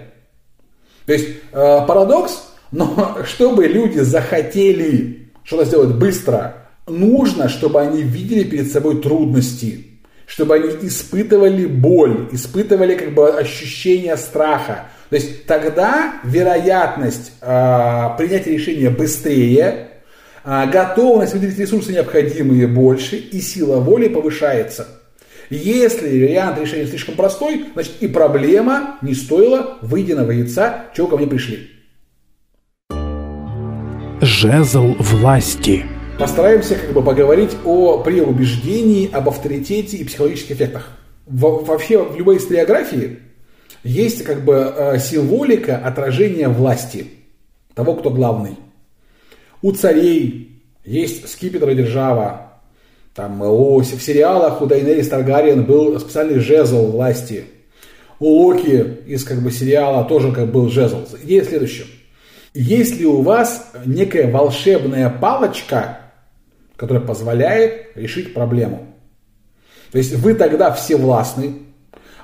То 1.06 1.12
есть 1.12 1.28
э, 1.52 1.80
парадокс, 1.86 2.42
но 2.72 3.18
чтобы 3.24 3.66
люди 3.66 4.00
захотели 4.00 5.28
что-то 5.44 5.66
сделать 5.66 5.94
быстро, 5.94 6.56
нужно, 6.86 7.48
чтобы 7.48 7.80
они 7.80 8.02
видели 8.02 8.44
перед 8.44 8.72
собой 8.72 9.00
трудности, 9.02 9.86
чтобы 10.26 10.54
они 10.54 10.68
испытывали 10.86 11.66
боль, 11.66 12.28
испытывали 12.32 12.94
как 12.94 13.12
бы 13.12 13.28
ощущение 13.28 14.16
страха, 14.16 14.86
то 15.10 15.16
есть 15.16 15.44
тогда 15.44 16.14
вероятность 16.24 17.32
э, 17.42 18.08
принятия 18.16 18.52
решения 18.52 18.88
быстрее, 18.88 19.91
готовность 20.44 21.34
выделить 21.34 21.58
ресурсы 21.58 21.92
необходимые 21.92 22.66
больше 22.66 23.16
и 23.16 23.40
сила 23.40 23.80
воли 23.80 24.08
повышается. 24.08 24.88
Если 25.50 26.08
вариант 26.08 26.58
решения 26.58 26.86
слишком 26.86 27.14
простой, 27.14 27.66
значит 27.74 27.92
и 28.00 28.08
проблема 28.08 28.98
не 29.02 29.14
стоила 29.14 29.76
выеденного 29.82 30.30
яйца, 30.30 30.86
чего 30.96 31.08
ко 31.08 31.16
мне 31.16 31.26
пришли. 31.26 31.68
Жезл 34.22 34.94
власти. 34.98 35.84
Постараемся 36.18 36.76
как 36.76 36.92
бы 36.92 37.02
поговорить 37.02 37.50
о 37.64 37.98
преубеждении, 37.98 39.10
об 39.12 39.28
авторитете 39.28 39.96
и 39.96 40.04
психологических 40.04 40.52
эффектах. 40.52 40.90
Во, 41.26 41.58
вообще 41.58 42.02
в 42.02 42.16
любой 42.16 42.36
историографии 42.36 43.18
есть 43.82 44.24
как 44.24 44.44
бы 44.44 44.54
э, 44.54 44.98
символика 45.00 45.76
отражения 45.76 46.48
власти, 46.48 47.08
того, 47.74 47.94
кто 47.94 48.10
главный. 48.10 48.56
У 49.62 49.72
царей 49.72 50.60
есть 50.84 51.28
скипетр 51.28 51.72
держава. 51.74 52.58
Там, 53.14 53.42
у, 53.42 53.78
в 53.78 53.84
сериалах 53.84 54.60
у 54.60 54.66
Дайнерис 54.66 55.08
Таргариен 55.08 55.64
был 55.64 55.98
специальный 56.00 56.40
жезл 56.40 56.90
власти. 56.90 57.44
У 58.18 58.26
Локи 58.26 58.98
из 59.06 59.24
как 59.24 59.40
бы 59.40 59.50
сериала 59.50 60.04
тоже 60.04 60.32
как 60.32 60.50
был 60.50 60.68
жезл. 60.68 61.06
Идея 61.22 61.44
в. 61.44 61.86
Есть 62.54 63.02
у 63.04 63.22
вас 63.22 63.72
некая 63.86 64.30
волшебная 64.30 65.10
палочка, 65.10 65.98
которая 66.76 67.04
позволяет 67.04 67.96
решить 67.96 68.34
проблему? 68.34 68.86
То 69.90 69.98
есть 69.98 70.14
вы 70.14 70.34
тогда 70.34 70.72
все 70.72 70.96
властны, 70.96 71.54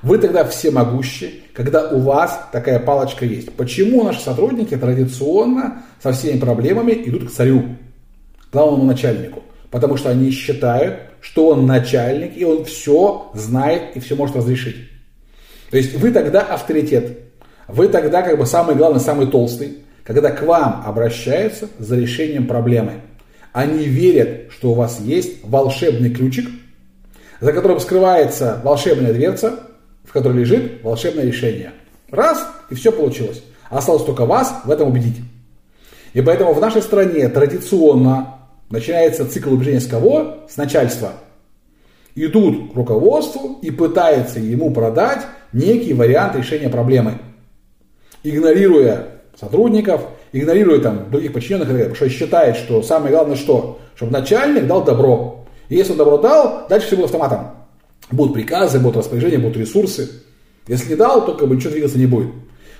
вы 0.02 0.18
тогда 0.18 0.44
всемогущи, 0.44 1.42
когда 1.52 1.88
у 1.88 2.00
вас 2.00 2.48
такая 2.52 2.78
палочка 2.78 3.24
есть. 3.24 3.52
Почему 3.52 4.04
наши 4.04 4.20
сотрудники 4.20 4.76
традиционно 4.76 5.82
со 6.02 6.12
всеми 6.12 6.38
проблемами 6.38 6.92
идут 6.92 7.28
к 7.28 7.32
царю, 7.32 7.64
главному 8.52 8.84
начальнику? 8.84 9.42
Потому 9.70 9.96
что 9.96 10.10
они 10.10 10.30
считают, 10.30 11.00
что 11.20 11.48
он 11.48 11.66
начальник, 11.66 12.36
и 12.36 12.44
он 12.44 12.64
все 12.64 13.30
знает 13.34 13.96
и 13.96 14.00
все 14.00 14.14
может 14.14 14.36
разрешить. 14.36 14.76
То 15.70 15.76
есть 15.76 15.94
вы 15.94 16.12
тогда 16.12 16.40
авторитет. 16.40 17.18
Вы 17.66 17.88
тогда 17.88 18.22
как 18.22 18.38
бы 18.38 18.46
самый 18.46 18.76
главный, 18.76 19.00
самый 19.00 19.26
толстый, 19.26 19.78
когда 20.04 20.30
к 20.30 20.42
вам 20.42 20.84
обращаются 20.86 21.68
за 21.78 21.96
решением 21.96 22.46
проблемы. 22.46 22.92
Они 23.52 23.84
верят, 23.84 24.50
что 24.50 24.70
у 24.70 24.74
вас 24.74 25.00
есть 25.00 25.44
волшебный 25.44 26.10
ключик, 26.10 26.48
за 27.40 27.52
которым 27.52 27.80
скрывается 27.80 28.60
волшебная 28.64 29.12
дверца, 29.12 29.67
в 30.08 30.12
которой 30.12 30.38
лежит 30.38 30.82
волшебное 30.82 31.24
решение. 31.24 31.72
Раз, 32.10 32.48
и 32.70 32.74
все 32.74 32.90
получилось. 32.90 33.42
Осталось 33.68 34.04
только 34.04 34.24
вас 34.24 34.62
в 34.64 34.70
этом 34.70 34.88
убедить. 34.88 35.16
И 36.14 36.22
поэтому 36.22 36.54
в 36.54 36.60
нашей 36.60 36.80
стране 36.80 37.28
традиционно 37.28 38.38
начинается 38.70 39.28
цикл 39.30 39.52
убеждения 39.52 39.80
с 39.80 39.86
кого? 39.86 40.46
С 40.48 40.56
начальства. 40.56 41.12
Идут 42.14 42.72
к 42.72 42.76
руководству 42.76 43.58
и 43.60 43.70
пытаются 43.70 44.40
ему 44.40 44.72
продать 44.72 45.26
некий 45.52 45.92
вариант 45.92 46.34
решения 46.36 46.70
проблемы. 46.70 47.18
Игнорируя 48.22 49.08
сотрудников, 49.38 50.00
игнорируя 50.32 50.80
там 50.80 51.10
других 51.10 51.34
подчиненных, 51.34 51.68
потому 51.68 51.94
что 51.94 52.08
считает, 52.08 52.56
что 52.56 52.82
самое 52.82 53.12
главное 53.14 53.36
что? 53.36 53.78
Чтобы 53.94 54.12
начальник 54.12 54.66
дал 54.66 54.82
добро. 54.82 55.44
И 55.68 55.76
если 55.76 55.92
он 55.92 55.98
добро 55.98 56.16
дал, 56.16 56.66
дальше 56.68 56.86
все 56.86 56.96
будет 56.96 57.06
автоматом. 57.06 57.57
Будут 58.10 58.34
приказы, 58.34 58.78
будут 58.78 58.98
распоряжения, 58.98 59.38
будут 59.38 59.58
ресурсы. 59.58 60.10
Если 60.66 60.90
не 60.90 60.96
дал, 60.96 61.24
то 61.24 61.34
как 61.34 61.48
бы 61.48 61.56
ничего 61.56 61.70
двигаться 61.70 61.98
не 61.98 62.06
будет. 62.06 62.32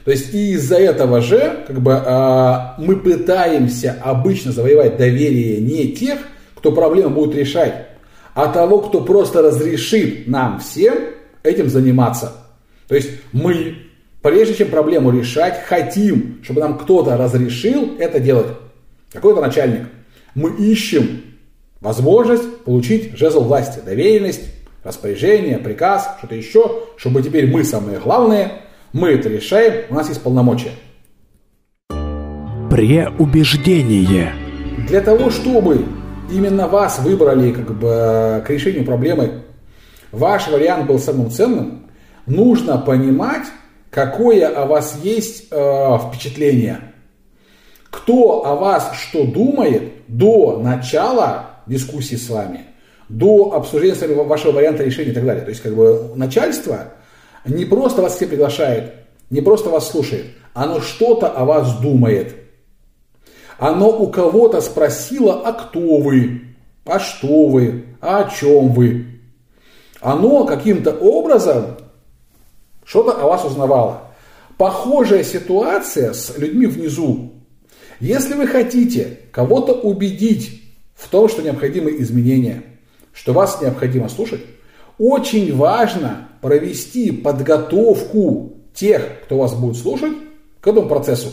То 0.04 0.12
есть 0.12 0.32
и 0.32 0.52
из-за 0.52 0.76
этого 0.76 1.20
же 1.20 1.64
как 1.66 1.82
бы, 1.82 1.92
э, 1.92 2.58
мы 2.78 2.96
пытаемся 2.96 3.96
обычно 4.02 4.52
завоевать 4.52 4.96
доверие 4.96 5.60
не 5.60 5.88
тех, 5.92 6.18
кто 6.54 6.72
проблему 6.72 7.10
будет 7.10 7.34
решать, 7.34 7.88
а 8.34 8.46
того, 8.46 8.80
кто 8.80 9.02
просто 9.02 9.42
разрешит 9.42 10.26
нам 10.26 10.60
всем 10.60 10.94
этим 11.42 11.68
заниматься. 11.68 12.32
То 12.86 12.94
есть 12.94 13.10
мы, 13.32 13.76
прежде 14.22 14.54
чем 14.54 14.68
проблему 14.68 15.10
решать, 15.10 15.62
хотим, 15.64 16.40
чтобы 16.42 16.60
нам 16.60 16.78
кто-то 16.78 17.16
разрешил 17.16 17.96
это 17.98 18.18
делать. 18.18 18.46
Какой-то 19.12 19.40
начальник. 19.40 19.88
Мы 20.34 20.54
ищем 20.56 21.22
возможность 21.80 22.64
получить 22.64 23.16
жезл 23.16 23.42
власти, 23.42 23.80
доверенность, 23.84 24.57
распоряжение, 24.88 25.58
приказ, 25.58 26.16
что-то 26.18 26.34
еще, 26.34 26.82
чтобы 26.96 27.22
теперь 27.22 27.50
мы 27.50 27.62
самые 27.62 27.98
главные, 27.98 28.52
мы 28.92 29.10
это 29.10 29.28
решаем, 29.28 29.84
у 29.90 29.94
нас 29.94 30.08
есть 30.08 30.22
полномочия. 30.22 30.72
Преубеждение. 32.70 34.32
Для 34.88 35.00
того, 35.00 35.30
чтобы 35.30 35.84
именно 36.30 36.68
вас 36.68 36.98
выбрали 37.00 37.52
как 37.52 37.78
бы 37.78 38.42
к 38.46 38.50
решению 38.50 38.84
проблемы, 38.84 39.42
ваш 40.10 40.48
вариант 40.48 40.86
был 40.86 40.98
самым 40.98 41.30
ценным, 41.30 41.86
нужно 42.26 42.78
понимать, 42.78 43.46
какое 43.90 44.48
о 44.48 44.66
вас 44.66 44.98
есть 45.02 45.48
э, 45.50 45.98
впечатление. 46.06 46.80
Кто 47.90 48.46
о 48.46 48.54
вас 48.54 48.92
что 48.94 49.24
думает 49.24 49.92
до 50.08 50.60
начала 50.62 51.46
дискуссии 51.66 52.16
с 52.16 52.28
вами, 52.28 52.66
до 53.08 53.52
обсуждения 53.54 54.22
вашего 54.22 54.52
варианта 54.52 54.84
решения 54.84 55.10
и 55.10 55.14
так 55.14 55.24
далее. 55.24 55.44
То 55.44 55.50
есть 55.50 55.62
как 55.62 55.74
бы 55.74 56.12
начальство 56.14 56.92
не 57.44 57.64
просто 57.64 58.02
вас 58.02 58.16
все 58.16 58.26
приглашает, 58.26 58.94
не 59.30 59.40
просто 59.40 59.70
вас 59.70 59.90
слушает, 59.90 60.26
оно 60.54 60.80
что-то 60.80 61.28
о 61.28 61.44
вас 61.44 61.78
думает. 61.80 62.34
Оно 63.58 63.90
у 63.90 64.08
кого-то 64.08 64.60
спросило, 64.60 65.42
а 65.44 65.52
кто 65.52 65.98
вы, 65.98 66.42
а 66.84 67.00
что 67.00 67.48
вы, 67.48 67.84
а 68.00 68.24
о 68.24 68.30
чем 68.30 68.72
вы. 68.72 69.06
Оно 70.00 70.44
каким-то 70.44 70.92
образом 70.92 71.76
что-то 72.84 73.12
о 73.20 73.26
вас 73.26 73.44
узнавало. 73.44 74.02
Похожая 74.56 75.24
ситуация 75.24 76.12
с 76.12 76.36
людьми 76.38 76.66
внизу. 76.66 77.32
Если 78.00 78.34
вы 78.34 78.46
хотите 78.46 79.20
кого-то 79.32 79.72
убедить 79.72 80.62
в 80.94 81.08
том, 81.08 81.28
что 81.28 81.42
необходимы 81.42 81.96
изменения, 82.00 82.62
что 83.18 83.32
вас 83.32 83.60
необходимо 83.60 84.08
слушать, 84.08 84.40
очень 84.96 85.54
важно 85.54 86.28
провести 86.40 87.10
подготовку 87.10 88.52
тех, 88.72 89.02
кто 89.24 89.38
вас 89.38 89.54
будет 89.54 89.76
слушать, 89.76 90.12
к 90.60 90.66
этому 90.66 90.88
процессу. 90.88 91.32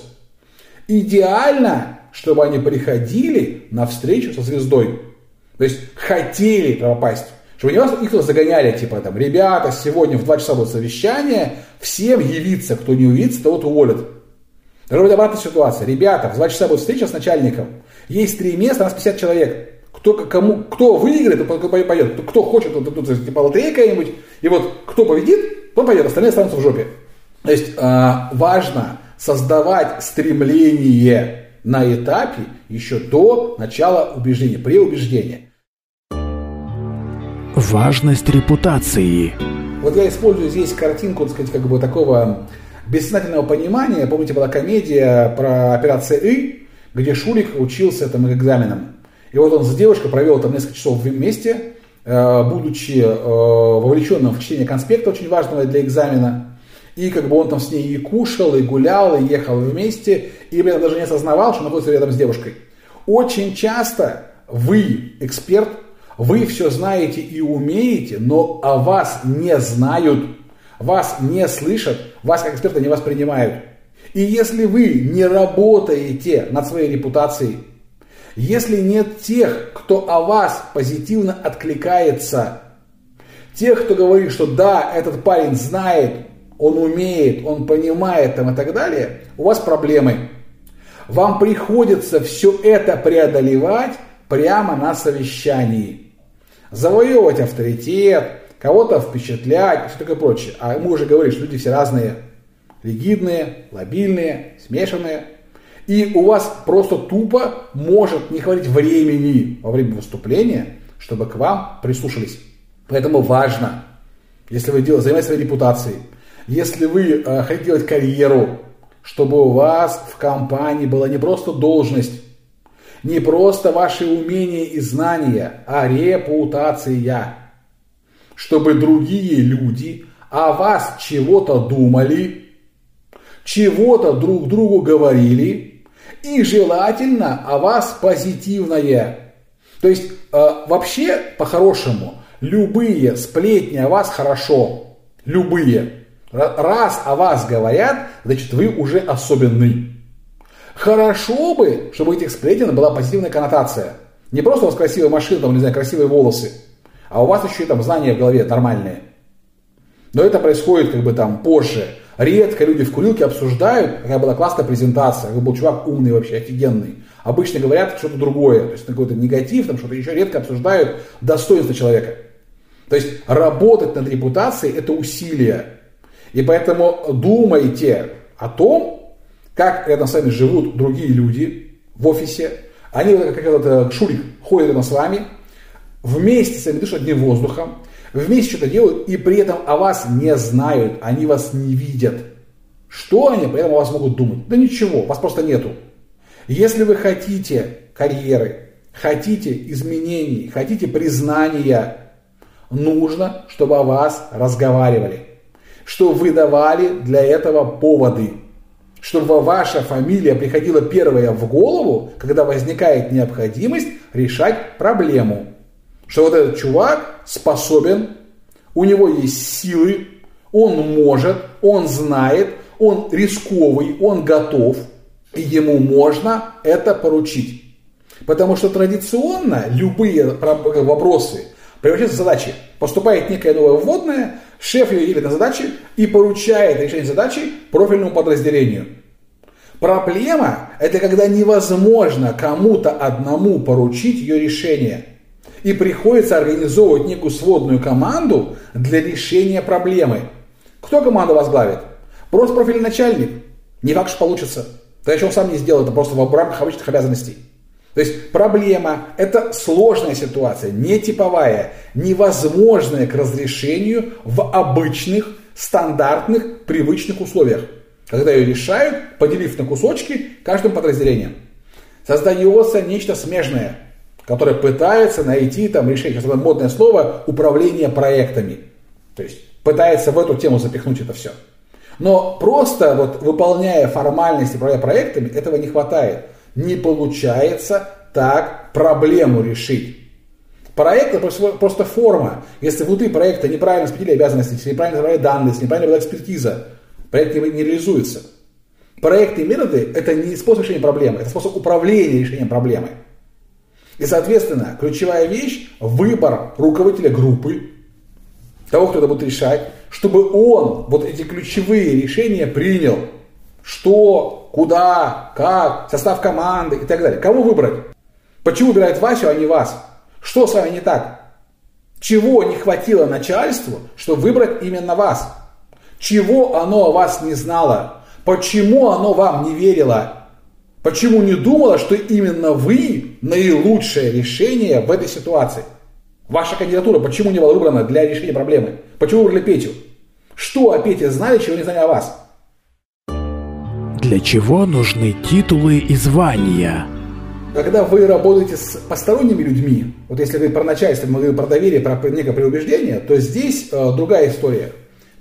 Идеально, 0.87 1.99
чтобы 2.11 2.43
они 2.43 2.57
приходили 2.57 3.67
на 3.69 3.85
встречу 3.85 4.33
со 4.33 4.41
звездой. 4.41 4.99
То 5.57 5.63
есть 5.63 5.79
хотели 5.93 6.73
попасть. 6.73 7.27
Чтобы 7.57 7.73
не 7.73 7.79
вас 7.79 7.93
их 8.01 8.11
загоняли, 8.11 8.77
типа 8.77 8.99
там, 8.99 9.15
ребята, 9.17 9.71
сегодня 9.71 10.17
в 10.17 10.25
2 10.25 10.37
часа 10.37 10.55
будет 10.55 10.69
совещание, 10.69 11.53
всем 11.79 12.19
явиться, 12.19 12.75
кто 12.75 12.95
не 12.95 13.05
увидится, 13.05 13.43
того 13.43 13.57
уволят. 13.57 13.97
Должна 14.89 15.03
быть 15.03 15.13
обратная 15.13 15.41
ситуация. 15.41 15.87
Ребята, 15.87 16.29
в 16.29 16.35
2 16.35 16.49
часа 16.49 16.67
будет 16.67 16.79
встреча 16.79 17.07
с 17.07 17.13
начальником, 17.13 17.67
есть 18.09 18.37
три 18.37 18.57
места, 18.57 18.83
у 18.83 18.85
нас 18.85 18.93
50 18.93 19.19
человек. 19.19 19.74
Кто, 20.05 20.13
кому, 20.13 20.63
кто 20.65 20.97
выиграет, 20.97 21.47
тот 21.47 21.71
пойдет. 21.71 22.21
Кто 22.27 22.43
хочет, 22.43 22.73
тот, 22.73 22.93
тот 22.93 23.25
типа 23.25 23.39
лотерея 23.39 23.71
какая-нибудь. 23.71 24.09
И 24.39 24.47
вот 24.47 24.83
кто 24.85 25.03
победит, 25.03 25.73
тот 25.73 25.87
пойдет, 25.87 26.05
остальные 26.05 26.29
останутся 26.29 26.57
в 26.57 26.61
жопе. 26.61 26.85
То 27.41 27.51
есть 27.51 27.73
э, 27.75 28.13
важно 28.33 28.99
создавать 29.17 30.03
стремление 30.03 31.47
на 31.63 31.91
этапе 31.91 32.43
еще 32.69 32.99
до 32.99 33.55
начала 33.57 34.13
убеждения, 34.15 34.59
преубеждения. 34.59 35.51
Важность 37.55 38.29
репутации. 38.29 39.33
Вот 39.81 39.95
я 39.95 40.07
использую 40.07 40.51
здесь 40.51 40.71
картинку, 40.73 41.23
так 41.23 41.33
сказать, 41.33 41.51
как 41.51 41.63
бы 41.63 41.79
такого 41.79 42.47
бессознательного 42.85 43.41
понимания. 43.41 44.05
Помните, 44.05 44.33
была 44.33 44.49
комедия 44.49 45.33
про 45.35 45.73
операция 45.73 46.19
И, 46.19 46.67
где 46.93 47.15
Шулик 47.15 47.59
учился 47.59 48.07
там 48.07 48.31
экзаменам. 48.31 48.94
И 49.35 49.37
вот 49.37 49.51
он 49.51 49.65
с 49.65 49.75
девушкой 49.75 50.09
провел 50.09 50.39
там 50.39 50.53
несколько 50.53 50.75
часов 50.75 50.99
вместе, 50.99 51.73
э, 52.05 52.43
будучи 52.49 53.01
э, 53.01 53.13
вовлеченным 53.13 54.33
в 54.33 54.39
чтение 54.39 54.65
конспекта, 54.65 55.09
очень 55.09 55.27
важного 55.27 55.65
для 55.65 55.81
экзамена. 55.81 56.57
И 56.95 57.09
как 57.09 57.27
бы 57.27 57.35
он 57.35 57.49
там 57.49 57.59
с 57.59 57.69
ней 57.69 57.83
и 57.83 57.97
кушал, 57.97 58.55
и 58.55 58.61
гулял, 58.61 59.17
и 59.17 59.27
ехал 59.27 59.57
вместе, 59.57 60.29
и 60.51 60.61
при 60.61 60.71
даже 60.71 60.95
не 60.95 61.01
осознавал, 61.01 61.53
что 61.53 61.65
находится 61.65 61.91
рядом 61.91 62.13
с 62.13 62.15
девушкой. 62.15 62.53
Очень 63.05 63.55
часто 63.55 64.27
вы, 64.47 65.15
эксперт, 65.19 65.67
вы 66.17 66.45
все 66.45 66.69
знаете 66.69 67.19
и 67.19 67.41
умеете, 67.41 68.19
но 68.19 68.61
о 68.63 68.77
вас 68.77 69.19
не 69.25 69.59
знают, 69.59 70.27
вас 70.79 71.17
не 71.19 71.45
слышат, 71.49 71.97
вас 72.23 72.41
как 72.41 72.53
эксперта 72.53 72.79
не 72.79 72.87
воспринимают. 72.87 73.65
И 74.13 74.21
если 74.21 74.63
вы 74.63 74.93
не 74.93 75.25
работаете 75.25 76.47
над 76.51 76.67
своей 76.67 76.89
репутацией, 76.89 77.57
если 78.35 78.81
нет 78.81 79.21
тех, 79.21 79.71
кто 79.73 80.09
о 80.09 80.21
вас 80.21 80.61
позитивно 80.73 81.33
откликается, 81.33 82.61
тех, 83.53 83.85
кто 83.85 83.95
говорит, 83.95 84.31
что 84.31 84.45
да, 84.45 84.91
этот 84.93 85.23
парень 85.23 85.55
знает, 85.55 86.27
он 86.57 86.77
умеет, 86.77 87.45
он 87.45 87.65
понимает 87.65 88.35
там 88.35 88.53
и 88.53 88.55
так 88.55 88.73
далее, 88.73 89.21
у 89.37 89.43
вас 89.43 89.59
проблемы. 89.59 90.29
Вам 91.07 91.39
приходится 91.39 92.19
все 92.19 92.57
это 92.63 92.97
преодолевать 92.97 93.93
прямо 94.27 94.75
на 94.75 94.95
совещании. 94.95 96.13
Завоевывать 96.71 97.39
авторитет, 97.39 98.41
кого-то 98.59 98.99
впечатлять, 98.99 99.89
все 99.89 99.99
такое 99.99 100.15
прочее. 100.15 100.55
А 100.59 100.77
мы 100.77 100.91
уже 100.91 101.05
говорили, 101.05 101.31
что 101.31 101.43
люди 101.43 101.57
все 101.57 101.71
разные. 101.71 102.15
Ригидные, 102.83 103.67
лобильные, 103.71 104.55
смешанные. 104.65 105.25
И 105.87 106.11
у 106.15 106.25
вас 106.25 106.63
просто 106.65 106.97
тупо 106.97 107.65
может 107.73 108.31
не 108.31 108.39
хватить 108.39 108.67
времени 108.67 109.59
во 109.61 109.71
время 109.71 109.95
выступления, 109.95 110.79
чтобы 110.97 111.27
к 111.27 111.35
вам 111.35 111.79
прислушались. 111.83 112.39
Поэтому 112.87 113.21
важно, 113.21 113.83
если 114.49 114.71
вы 114.71 114.81
делаете, 114.81 115.03
занимаетесь 115.03 115.27
своей 115.27 115.43
репутацией, 115.43 115.95
если 116.47 116.85
вы 116.85 117.23
э, 117.25 117.43
хотите 117.43 117.65
делать 117.65 117.85
карьеру, 117.85 118.59
чтобы 119.01 119.41
у 119.41 119.49
вас 119.49 120.03
в 120.11 120.17
компании 120.17 120.87
была 120.87 121.07
не 121.07 121.19
просто 121.19 121.51
должность, 121.53 122.21
не 123.03 123.19
просто 123.19 123.71
ваши 123.71 124.05
умения 124.05 124.63
и 124.63 124.79
знания, 124.79 125.63
а 125.67 125.87
репутация. 125.87 127.35
Чтобы 128.33 128.73
другие 128.73 129.35
люди 129.35 130.05
о 130.29 130.53
вас 130.53 130.97
чего-то 130.99 131.67
думали, 131.67 132.45
чего-то 133.43 134.13
друг 134.13 134.47
другу 134.47 134.81
говорили, 134.81 135.74
и 136.25 136.43
желательно 136.43 137.43
о 137.47 137.59
вас 137.59 137.97
позитивное. 138.01 139.33
То 139.81 139.87
есть 139.87 140.11
э, 140.31 140.49
вообще 140.67 141.17
по-хорошему 141.37 142.15
любые 142.41 143.15
сплетни 143.15 143.77
о 143.77 143.89
вас 143.89 144.09
хорошо. 144.09 144.97
Любые. 145.25 146.05
Раз 146.31 147.01
о 147.05 147.15
вас 147.15 147.47
говорят, 147.47 148.07
значит 148.23 148.53
вы 148.53 148.67
уже 148.67 148.99
особенный. 148.99 149.91
Хорошо 150.73 151.55
бы, 151.55 151.91
чтобы 151.93 152.11
у 152.11 152.15
этих 152.15 152.31
сплетен 152.31 152.75
была 152.75 152.93
позитивная 152.93 153.29
коннотация. 153.29 153.93
Не 154.31 154.41
просто 154.41 154.65
у 154.65 154.67
вас 154.67 154.75
красивая 154.75 155.09
машина, 155.09 155.41
там, 155.41 155.53
не 155.53 155.59
знаю, 155.59 155.73
красивые 155.73 156.07
волосы, 156.07 156.51
а 157.09 157.23
у 157.23 157.27
вас 157.27 157.49
еще 157.49 157.63
и 157.63 157.65
там 157.67 157.81
знания 157.81 158.13
в 158.13 158.17
голове 158.17 158.43
нормальные. 158.43 159.01
Но 160.13 160.23
это 160.23 160.39
происходит 160.39 160.91
как 160.91 161.03
бы 161.03 161.13
там 161.13 161.41
позже. 161.43 161.87
Редко 162.17 162.63
люди 162.63 162.83
в 162.85 162.91
курилке 162.91 163.25
обсуждают, 163.25 164.01
какая 164.01 164.19
была 164.19 164.35
классная 164.35 164.65
презентация, 164.65 165.27
какой 165.27 165.41
был 165.41 165.55
чувак 165.55 165.87
умный 165.87 166.11
вообще, 166.11 166.37
офигенный. 166.37 166.95
Обычно 167.23 167.59
говорят 167.59 167.95
что-то 167.97 168.17
другое, 168.17 168.61
то 168.67 168.71
есть 168.71 168.85
какой-то 168.85 169.15
негатив, 169.15 169.67
там 169.67 169.77
что-то 169.77 169.95
еще 169.95 170.13
редко 170.13 170.37
обсуждают 170.37 170.97
достоинство 171.21 171.73
человека. 171.73 172.15
То 172.87 172.95
есть 172.95 173.27
работать 173.27 173.95
над 173.95 174.07
репутацией– 174.07 174.73
это 174.77 174.93
усилие. 174.93 175.79
И 176.33 176.41
поэтому 176.41 176.99
думайте 177.13 178.11
о 178.37 178.47
том, 178.47 179.15
как 179.53 179.87
рядом 179.87 180.07
с 180.07 180.13
вами 180.13 180.29
живут 180.29 180.77
другие 180.77 181.07
люди 181.09 181.79
в 181.95 182.07
офисе. 182.07 182.51
Они, 182.91 183.17
как 183.17 183.37
этот 183.37 183.93
Шурик, 183.93 184.21
ходят 184.41 184.69
рядом 184.69 184.83
с 184.83 184.91
вами, 184.91 185.21
вместе 186.03 186.59
с 186.59 186.65
вами 186.65 186.79
дышат 186.79 187.01
одним 187.01 187.23
воздухом, 187.23 187.79
вместе 188.15 188.51
что-то 188.51 188.67
делают, 188.67 189.09
и 189.09 189.17
при 189.17 189.37
этом 189.37 189.59
о 189.67 189.77
вас 189.77 190.07
не 190.09 190.35
знают, 190.37 190.99
они 191.01 191.25
вас 191.25 191.53
не 191.53 191.75
видят. 191.75 192.15
Что 192.87 193.29
они 193.29 193.47
при 193.47 193.59
этом 193.59 193.73
о 193.73 193.79
вас 193.79 193.91
могут 193.91 194.15
думать? 194.15 194.47
Да 194.47 194.55
ничего, 194.55 195.03
вас 195.03 195.19
просто 195.19 195.43
нету. 195.43 195.71
Если 196.47 196.83
вы 196.83 196.95
хотите 196.95 197.79
карьеры, 197.93 198.69
хотите 198.93 199.51
изменений, 199.71 200.49
хотите 200.53 200.87
признания, 200.87 201.97
нужно, 202.69 203.45
чтобы 203.49 203.77
о 203.77 203.83
вас 203.83 204.29
разговаривали, 204.31 205.27
чтобы 205.83 206.13
вы 206.13 206.31
давали 206.31 206.99
для 206.99 207.21
этого 207.21 207.65
поводы, 207.65 208.33
чтобы 209.01 209.41
ваша 209.41 209.81
фамилия 209.81 210.35
приходила 210.35 210.81
первая 210.81 211.31
в 211.31 211.47
голову, 211.47 212.11
когда 212.17 212.45
возникает 212.45 213.11
необходимость 213.11 213.87
решать 214.13 214.77
проблему. 214.77 215.54
Что 216.07 216.23
вот 216.23 216.33
этот 216.33 216.57
чувак 216.57 217.21
способен, 217.25 218.17
у 218.73 218.83
него 218.83 219.07
есть 219.07 219.59
силы, 219.59 220.07
он 220.51 220.95
может, 220.95 221.37
он 221.61 221.87
знает, 221.87 222.49
он 222.79 223.09
рисковый, 223.11 223.97
он 223.99 224.23
готов, 224.23 224.77
и 225.33 225.41
ему 225.41 225.79
можно 225.79 226.55
это 226.63 226.93
поручить. 226.93 227.63
Потому 228.25 228.55
что 228.55 228.69
традиционно 228.69 229.65
любые 229.69 230.27
вопросы 230.27 231.47
превращаются 231.81 232.15
в 232.15 232.19
задачи. 232.19 232.53
Поступает 232.79 233.29
некая 233.29 233.53
новая 233.53 233.79
вводная, 233.79 234.39
шеф 234.59 234.91
ее 234.91 235.07
делит 235.07 235.23
на 235.23 235.31
задачи 235.31 235.65
и 235.97 236.07
поручает 236.07 236.79
решение 236.79 237.05
задачи 237.05 237.51
профильному 237.71 238.11
подразделению. 238.11 238.87
Проблема– 239.79 240.69
это 240.79 240.99
когда 240.99 241.27
невозможно 241.27 242.33
кому-то 242.33 242.91
одному 242.91 243.59
поручить 243.59 244.15
ее 244.15 244.39
решение. 244.39 245.14
И 245.63 245.73
приходится 245.73 246.37
организовывать 246.37 247.07
некую 247.07 247.31
сводную 247.31 247.79
команду 247.79 248.55
для 248.73 249.01
решения 249.01 249.61
проблемы. 249.61 250.21
Кто 250.81 251.01
команду 251.01 251.33
возглавит? 251.33 251.79
Просто 252.29 252.55
профильный 252.55 252.83
начальник. 252.83 253.31
Не 253.81 253.93
факт, 253.93 254.09
что 254.09 254.19
получится. 254.19 254.65
Да 255.05 255.13
еще 255.13 255.27
он 255.27 255.31
сам 255.31 255.51
не 255.51 255.57
сделал 255.57 255.83
это 255.83 255.91
просто 255.91 256.15
в 256.15 256.33
рамках 256.33 256.61
обычных 256.61 256.87
обязанностей. 256.87 257.37
То 257.93 258.01
есть 258.01 258.31
проблема– 258.31 259.07
это 259.17 259.53
сложная 259.53 260.15
ситуация, 260.15 260.71
не 260.71 260.99
типовая, 260.99 261.73
невозможная 261.93 263.07
к 263.07 263.15
разрешению 263.15 264.15
в 264.25 264.41
обычных, 264.51 265.29
стандартных, 265.55 266.65
привычных 266.65 267.21
условиях. 267.21 267.61
Когда 268.07 268.33
ее 268.33 268.45
решают, 268.45 269.17
поделив 269.17 269.57
на 269.57 269.65
кусочки 269.65 270.31
каждым 270.43 270.73
подразделением. 270.73 271.35
Создается 272.05 272.81
нечто 272.81 273.15
смежное, 273.15 273.79
которое 274.25 274.55
пытается 274.55 275.23
найти 275.23 275.67
там 275.67 275.89
решение, 275.89 276.19
сейчас 276.19 276.25
это 276.25 276.37
модное 276.37 276.69
слово, 276.69 277.23
управление 277.27 277.89
проектами. 277.89 278.59
То 279.15 279.23
есть 279.23 279.39
пытается 279.63 280.11
в 280.11 280.19
эту 280.19 280.35
тему 280.35 280.59
запихнуть 280.59 281.01
это 281.01 281.13
все. 281.13 281.31
Но 281.99 282.37
просто 282.39 282.95
вот 282.95 283.21
выполняя 283.21 283.87
формальности, 283.87 284.57
управляя 284.57 284.81
проектами, 284.81 285.29
этого 285.29 285.55
не 285.55 285.67
хватает 285.67 286.25
не 286.55 286.75
получается 286.75 287.89
так 288.13 288.71
проблему 288.73 289.41
решить. 289.41 289.97
Проект 290.73 291.13
это 291.15 291.29
просто 291.57 291.85
форма. 291.85 292.43
Если 292.59 292.83
внутри 292.83 293.09
проекта 293.09 293.47
неправильно 293.47 293.87
распределили 293.87 294.15
обязанности, 294.15 294.53
если 294.53 294.71
неправильно 294.71 294.97
забрали 294.97 295.17
данные, 295.17 295.49
если 295.49 295.63
неправильно 295.63 295.87
была 295.87 295.99
экспертиза, 295.99 296.67
проект 297.11 297.35
не 297.35 297.63
реализуется. 297.63 298.21
Проекты 299.01 299.43
и 299.43 299.47
методы– 299.47 299.91
это 299.95 300.15
не 300.15 300.35
способ 300.35 300.63
решения 300.63 300.79
проблемы, 300.79 301.19
это 301.19 301.29
способ 301.29 301.55
управления 301.55 302.19
решением 302.19 302.49
проблемы. 302.49 302.89
И, 303.97 304.05
соответственно, 304.05 304.77
ключевая 304.79 305.25
вещь– 305.27 305.69
выбор 305.79 306.53
руководителя 306.57 307.09
группы, 307.09 307.69
того, 308.69 308.87
кто 308.87 308.99
это 308.99 309.07
будет 309.07 309.23
решать, 309.23 309.69
чтобы 309.89 310.29
он 310.31 310.85
вот 310.87 311.05
эти 311.05 311.23
ключевые 311.23 312.01
решения 312.01 312.47
принял. 312.47 312.97
Что, 313.63 314.49
куда, 314.51 315.31
как, 315.35 315.89
состав 315.89 316.21
команды 316.21 316.77
и 316.77 316.85
так 316.85 317.01
далее. 317.01 317.19
Кого 317.19 317.41
выбрать? 317.41 317.85
Почему 318.43 318.69
выбирает 318.69 318.99
Васю, 318.99 319.29
а 319.29 319.33
не 319.33 319.45
вас? 319.45 319.83
Что 320.21 320.45
с 320.45 320.53
вами 320.53 320.69
не 320.69 320.81
так? 320.81 321.21
Чего 321.99 322.43
не 322.43 322.55
хватило 322.55 323.05
начальству, 323.05 323.79
чтобы 323.95 324.21
выбрать 324.21 324.61
именно 324.61 324.95
вас? 324.95 325.33
Чего 325.97 326.57
оно 326.57 326.85
о 326.85 326.91
вас 326.91 327.21
не 327.21 327.33
знало? 327.33 328.01
Почему 328.25 328.91
оно 328.91 329.13
вам 329.13 329.45
не 329.45 329.55
верило? 329.55 330.14
Почему 330.85 331.23
не 331.23 331.33
думало, 331.33 331.79
что 331.79 331.95
именно 331.95 332.51
вы 332.51 333.17
наилучшее 333.23 334.11
решение 334.11 334.81
в 334.81 334.91
этой 334.91 335.07
ситуации? 335.07 335.63
Ваша 336.27 336.55
кандидатура 336.55 336.99
почему 336.99 337.31
не 337.31 337.39
была 337.39 337.53
выбрана 337.53 337.83
для 337.85 338.07
решения 338.07 338.33
проблемы? 338.33 338.75
Почему 338.99 339.23
выбрали 339.23 339.41
Петю? 339.41 339.71
Что 340.35 340.73
о 340.73 340.77
Пете 340.77 341.09
знали, 341.09 341.39
чего 341.39 341.55
не 341.55 341.63
знали 341.63 341.79
о 341.79 341.87
вас? 341.87 342.15
Для 343.99 344.19
чего 344.19 344.67
нужны 344.67 345.15
титулы 345.27 345.79
и 345.79 345.95
звания? 345.95 346.85
Когда 347.55 347.83
вы 347.83 348.05
работаете 348.05 348.55
с 348.55 348.77
посторонними 348.87 349.41
людьми, 349.41 349.85
вот 350.07 350.19
если 350.19 350.33
говорить 350.33 350.53
про 350.53 350.63
начальство, 350.63 351.07
мы 351.07 351.13
говорим 351.15 351.35
про 351.35 351.47
доверие, 351.47 351.79
про 351.79 351.97
некое 352.11 352.33
преубеждение, 352.33 352.99
то 352.99 353.17
здесь 353.17 353.69
э, 353.71 353.91
другая 353.97 354.29
история. 354.29 354.71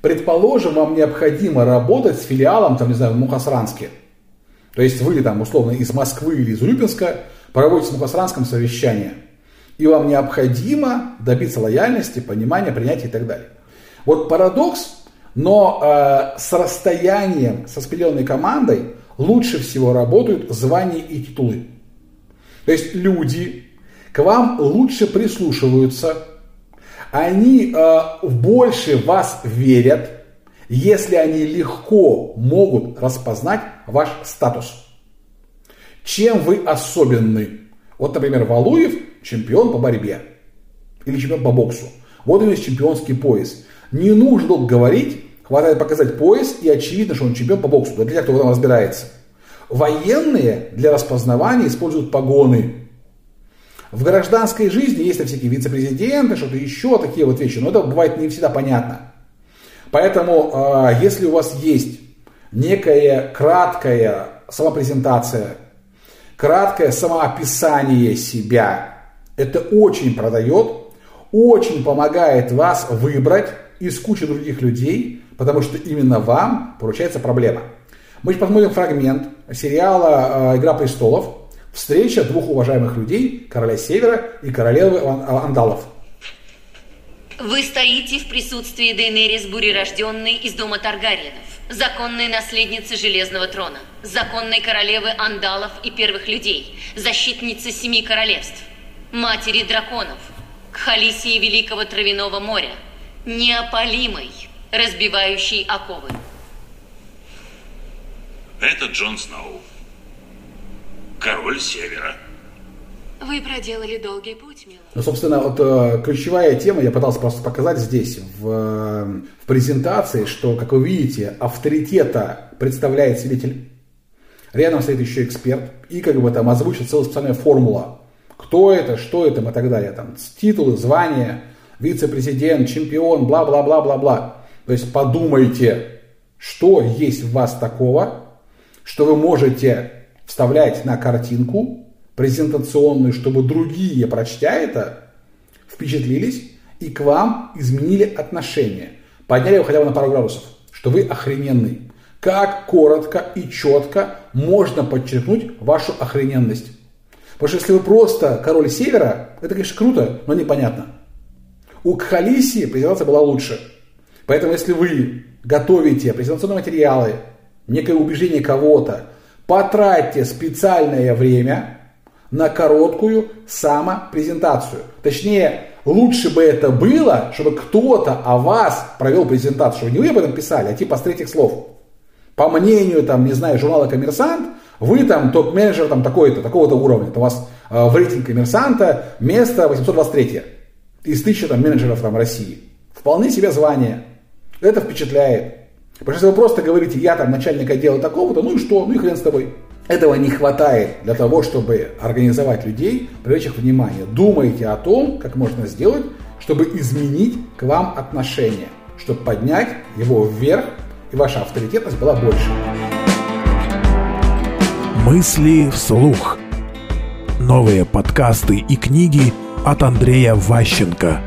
Предположим, 0.02 0.74
вам 0.74 0.94
необходимо 0.94 1.64
работать 1.64 2.20
с 2.20 2.26
филиалом, 2.26 2.76
там, 2.76 2.88
не 2.88 2.94
знаю, 2.94 3.14
в 3.14 3.16
Мухасранске. 3.16 3.88
То 4.74 4.82
есть 4.82 5.00
вы 5.02 5.22
там 5.22 5.40
условно 5.40 5.72
из 5.72 5.92
Москвы 5.92 6.36
или 6.36 6.52
из 6.52 6.62
Урюпинска 6.62 7.20
проводите 7.52 7.92
в 7.92 7.94
Мухасранском 7.94 8.44
совещание. 8.44 9.14
И 9.78 9.86
вам 9.86 10.08
необходимо 10.08 11.16
добиться 11.20 11.60
лояльности, 11.60 12.20
понимания, 12.20 12.72
принятия 12.72 13.06
и 13.06 13.10
так 13.10 13.26
далее. 13.26 13.48
Вот 14.04 14.28
парадокс 14.28 15.04
но 15.34 15.80
э, 15.82 16.38
с 16.38 16.52
расстоянием, 16.52 17.66
с 17.66 17.76
распределенной 17.76 18.24
командой 18.24 18.94
лучше 19.18 19.60
всего 19.60 19.92
работают 19.92 20.50
звания 20.50 21.00
и 21.00 21.22
титулы. 21.22 21.66
То 22.64 22.72
есть 22.72 22.94
люди 22.94 23.64
к 24.12 24.22
вам 24.22 24.60
лучше 24.60 25.06
прислушиваются, 25.06 26.18
они 27.10 27.72
э, 27.74 28.00
больше 28.22 28.96
вас 29.04 29.40
верят, 29.44 30.10
если 30.68 31.16
они 31.16 31.44
легко 31.44 32.34
могут 32.36 33.00
распознать 33.00 33.60
ваш 33.86 34.08
статус. 34.24 34.86
Чем 36.04 36.40
вы 36.40 36.62
особенны? 36.64 37.60
Вот, 37.98 38.14
например, 38.14 38.44
Валуев 38.44 38.94
чемпион 39.22 39.72
по 39.72 39.78
борьбе 39.78 40.22
или 41.06 41.18
чемпион 41.18 41.42
по 41.42 41.52
боксу. 41.52 41.86
Вот 42.24 42.38
у 42.38 42.42
него 42.42 42.52
есть 42.52 42.64
чемпионский 42.64 43.14
пояс. 43.14 43.64
Не 43.92 44.10
нужно 44.10 44.66
говорить, 44.66 45.24
хватает 45.42 45.78
показать 45.78 46.18
пояс, 46.18 46.56
и 46.62 46.68
очевидно, 46.68 47.14
что 47.14 47.24
он 47.24 47.34
чемпион 47.34 47.60
по 47.60 47.68
боксу, 47.68 47.94
для 47.96 48.06
тех, 48.06 48.22
кто 48.24 48.32
в 48.32 48.36
этом 48.36 48.50
разбирается. 48.50 49.06
Военные 49.68 50.68
для 50.72 50.92
распознавания 50.92 51.68
используют 51.68 52.10
погоны. 52.10 52.88
В 53.92 54.02
гражданской 54.02 54.70
жизни 54.70 55.04
есть 55.04 55.24
всякие 55.24 55.50
вице-президенты, 55.50 56.36
что-то 56.36 56.56
еще, 56.56 56.98
такие 56.98 57.24
вот 57.24 57.38
вещи, 57.40 57.58
но 57.58 57.70
это 57.70 57.82
бывает 57.82 58.18
не 58.18 58.28
всегда 58.28 58.48
понятно. 58.48 59.12
Поэтому, 59.90 60.50
а, 60.52 60.98
если 61.00 61.26
у 61.26 61.30
вас 61.30 61.54
есть 61.62 62.00
некая 62.54 63.32
краткая 63.32 64.28
самопрезентация, 64.48 65.56
краткое 66.36 66.92
самоописание 66.92 68.16
себя, 68.16 68.98
это 69.36 69.60
очень 69.60 70.14
продает, 70.14 70.68
очень 71.32 71.84
помогает 71.84 72.52
вас 72.52 72.86
выбрать 72.90 73.50
из 73.80 73.98
кучи 73.98 74.26
других 74.26 74.62
людей, 74.62 75.22
потому 75.36 75.60
что 75.62 75.76
именно 75.76 76.20
вам 76.20 76.76
поручается 76.80 77.18
проблема. 77.18 77.62
Мы 78.22 78.34
посмотрим 78.34 78.70
фрагмент 78.70 79.28
сериала 79.52 80.54
э, 80.54 80.58
«Игра 80.58 80.74
престолов», 80.74 81.44
встреча 81.72 82.22
двух 82.22 82.48
уважаемых 82.48 82.96
людей, 82.96 83.46
короля 83.50 83.76
Севера 83.76 84.38
и 84.42 84.50
королевы 84.50 85.00
Андалов. 85.00 85.84
Вы 87.40 87.62
стоите 87.64 88.20
в 88.20 88.28
присутствии 88.28 88.92
Дейнерис 88.92 89.46
Бурерожденной 89.46 90.36
из 90.36 90.54
дома 90.54 90.78
Таргариенов, 90.78 91.53
законной 91.68 92.28
наследницы 92.28 92.96
Железного 92.96 93.46
Трона, 93.48 93.80
законной 94.02 94.60
королевы 94.60 95.10
Андалов 95.16 95.72
и 95.82 95.90
Первых 95.90 96.28
Людей, 96.28 96.78
защитницы 96.96 97.70
Семи 97.70 98.02
Королевств, 98.02 98.62
матери 99.12 99.62
драконов, 99.62 100.18
Кхалисии 100.72 101.38
Великого 101.38 101.84
Травяного 101.84 102.40
моря, 102.40 102.74
неопалимой, 103.24 104.30
разбивающий 104.70 105.64
оковы. 105.64 106.08
Это 108.60 108.86
Джон 108.86 109.18
Сноу, 109.18 109.62
король 111.20 111.60
Севера. 111.60 112.16
Вы 113.26 113.40
проделали 113.40 113.96
долгий 113.96 114.34
путь, 114.34 114.66
милый. 114.66 114.80
Ну, 114.94 115.02
собственно, 115.02 115.40
вот 115.40 115.58
э, 115.58 116.02
ключевая 116.04 116.56
тема, 116.56 116.82
я 116.82 116.90
пытался 116.90 117.18
просто 117.20 117.42
показать 117.42 117.78
здесь, 117.78 118.18
в, 118.38 118.48
э, 118.48 119.04
в 119.42 119.46
презентации, 119.46 120.26
что, 120.26 120.56
как 120.56 120.72
вы 120.72 120.86
видите, 120.86 121.34
авторитета 121.40 122.50
представляет 122.58 123.20
свидетель. 123.20 123.70
Рядом 124.52 124.82
стоит 124.82 125.00
еще 125.00 125.24
эксперт, 125.24 125.72
и 125.88 126.00
как 126.00 126.20
бы 126.20 126.30
там 126.30 126.50
озвучит 126.50 126.90
целая 126.90 127.06
специальная 127.06 127.34
формула. 127.34 128.00
Кто 128.36 128.72
это, 128.72 128.98
что 128.98 129.26
это 129.26 129.40
и 129.40 129.52
так 129.52 129.70
далее. 129.70 129.92
Там 129.92 130.16
титулы, 130.38 130.76
звания, 130.76 131.44
вице-президент, 131.78 132.68
чемпион, 132.68 133.26
бла-бла-бла-бла-бла. 133.26 134.44
То 134.66 134.72
есть 134.72 134.92
подумайте, 134.92 136.00
что 136.36 136.82
есть 136.82 137.22
в 137.22 137.32
вас 137.32 137.54
такого, 137.58 138.26
что 138.82 139.06
вы 139.06 139.16
можете 139.16 139.92
вставлять 140.26 140.84
на 140.84 140.96
картинку 140.96 141.83
презентационную, 142.16 143.12
чтобы 143.12 143.42
другие, 143.42 144.06
прочтя 144.06 144.52
это, 144.52 145.10
впечатлились 145.68 146.52
и 146.80 146.90
к 146.90 147.00
вам 147.00 147.52
изменили 147.56 148.04
отношение. 148.04 148.92
Подняли 149.26 149.54
его 149.54 149.64
хотя 149.64 149.80
бы 149.80 149.86
на 149.86 149.92
пару 149.92 150.10
градусов, 150.10 150.42
что 150.70 150.90
вы 150.90 151.02
охрененный. 151.02 151.90
Как 152.20 152.66
коротко 152.66 153.18
и 153.34 153.50
четко 153.50 154.16
можно 154.32 154.84
подчеркнуть 154.84 155.60
вашу 155.60 155.94
охрененность. 155.98 156.72
Потому 157.34 157.48
что 157.48 157.58
если 157.58 157.72
вы 157.72 157.80
просто 157.80 158.40
король 158.42 158.70
севера, 158.70 159.30
это, 159.40 159.54
конечно, 159.54 159.76
круто, 159.76 160.22
но 160.26 160.34
непонятно. 160.34 160.86
У 161.82 161.96
Кхалиси 161.96 162.66
презентация 162.66 163.06
была 163.06 163.20
лучше– 163.20 163.60
Поэтому, 164.26 164.52
если 164.52 164.72
вы 164.72 165.24
готовите 165.44 166.12
презентационные 166.12 166.60
материалы, 166.60 167.16
некое 167.66 167.94
убеждение 167.94 168.40
кого-то, 168.40 169.06
потратьте 169.46 170.24
специальное 170.24 171.14
время 171.14 171.73
на 172.34 172.48
короткую 172.48 173.28
самопрезентацию. 173.46 174.82
Точнее, 175.04 175.66
лучше 175.84 176.34
бы 176.34 176.42
это 176.42 176.70
было, 176.70 177.30
чтобы 177.32 177.52
кто-то 177.52 178.22
о 178.24 178.38
вас 178.38 178.86
провел 178.98 179.24
презентацию, 179.24 179.92
не 179.92 179.98
вы 179.98 180.08
об 180.08 180.18
этом 180.18 180.32
писали, 180.32 180.70
а 180.70 180.74
типа 180.74 180.96
с 180.96 181.02
третьих 181.02 181.28
слов. 181.28 181.68
по 182.34 182.48
мнению, 182.48 183.04
там, 183.04 183.24
не 183.24 183.34
знаю, 183.34 183.60
журнала 183.60 183.86
«Коммерсант», 183.86 184.48
вы 184.80 185.04
там 185.04 185.30
топ-менеджер 185.30 185.86
там 185.86 186.02
такой-то, 186.02 186.42
такого-то 186.42 186.74
уровня. 186.74 187.10
Это 187.10 187.20
у 187.20 187.22
вас 187.22 187.48
э, 187.70 187.88
в 187.88 187.94
рейтинге 187.94 188.24
коммерсанта 188.24 189.14
место 189.20 189.68
823 189.68 190.42
из 191.04 191.22
тысячи 191.22 191.46
там, 191.46 191.60
менеджеров 191.60 192.00
там, 192.00 192.16
России. 192.16 192.58
Вполне 192.92 193.30
себе 193.30 193.52
звание. 193.52 194.02
Это 194.60 194.80
впечатляет. 194.80 195.54
Потому 196.00 196.18
что 196.18 196.26
если 196.26 196.26
вы 196.26 196.32
просто 196.32 196.62
говорите, 196.62 196.98
я 196.98 197.14
там 197.14 197.30
начальник 197.30 197.70
отдела 197.70 198.00
такого-то, 198.00 198.42
ну 198.42 198.56
и 198.56 198.58
что, 198.58 198.84
ну 198.84 198.92
и 198.92 198.98
хрен 198.98 199.16
с 199.16 199.20
тобой. 199.20 199.54
Этого 199.86 200.14
не 200.14 200.30
хватает 200.30 201.02
для 201.02 201.14
того, 201.14 201.42
чтобы 201.42 201.92
организовать 202.00 202.64
людей, 202.64 203.10
привлечь 203.22 203.44
их 203.44 203.58
внимание. 203.58 204.06
Думайте 204.06 204.66
о 204.68 204.76
том, 204.76 205.18
как 205.18 205.36
можно 205.36 205.66
сделать, 205.66 206.04
чтобы 206.40 206.64
изменить 206.78 207.38
к 207.58 207.64
вам 207.64 207.94
отношение, 207.96 208.68
чтобы 208.96 209.20
поднять 209.20 209.68
его 209.96 210.24
вверх, 210.24 210.64
и 211.12 211.16
ваша 211.16 211.42
авторитетность 211.42 211.98
была 211.98 212.16
больше. 212.16 212.48
Мысли 215.04 215.68
вслух. 215.68 216.38
Новые 217.38 217.84
подкасты 217.84 218.64
и 218.66 218.76
книги 218.76 219.34
от 219.66 219.82
Андрея 219.82 220.34
Ващенко. 220.34 221.20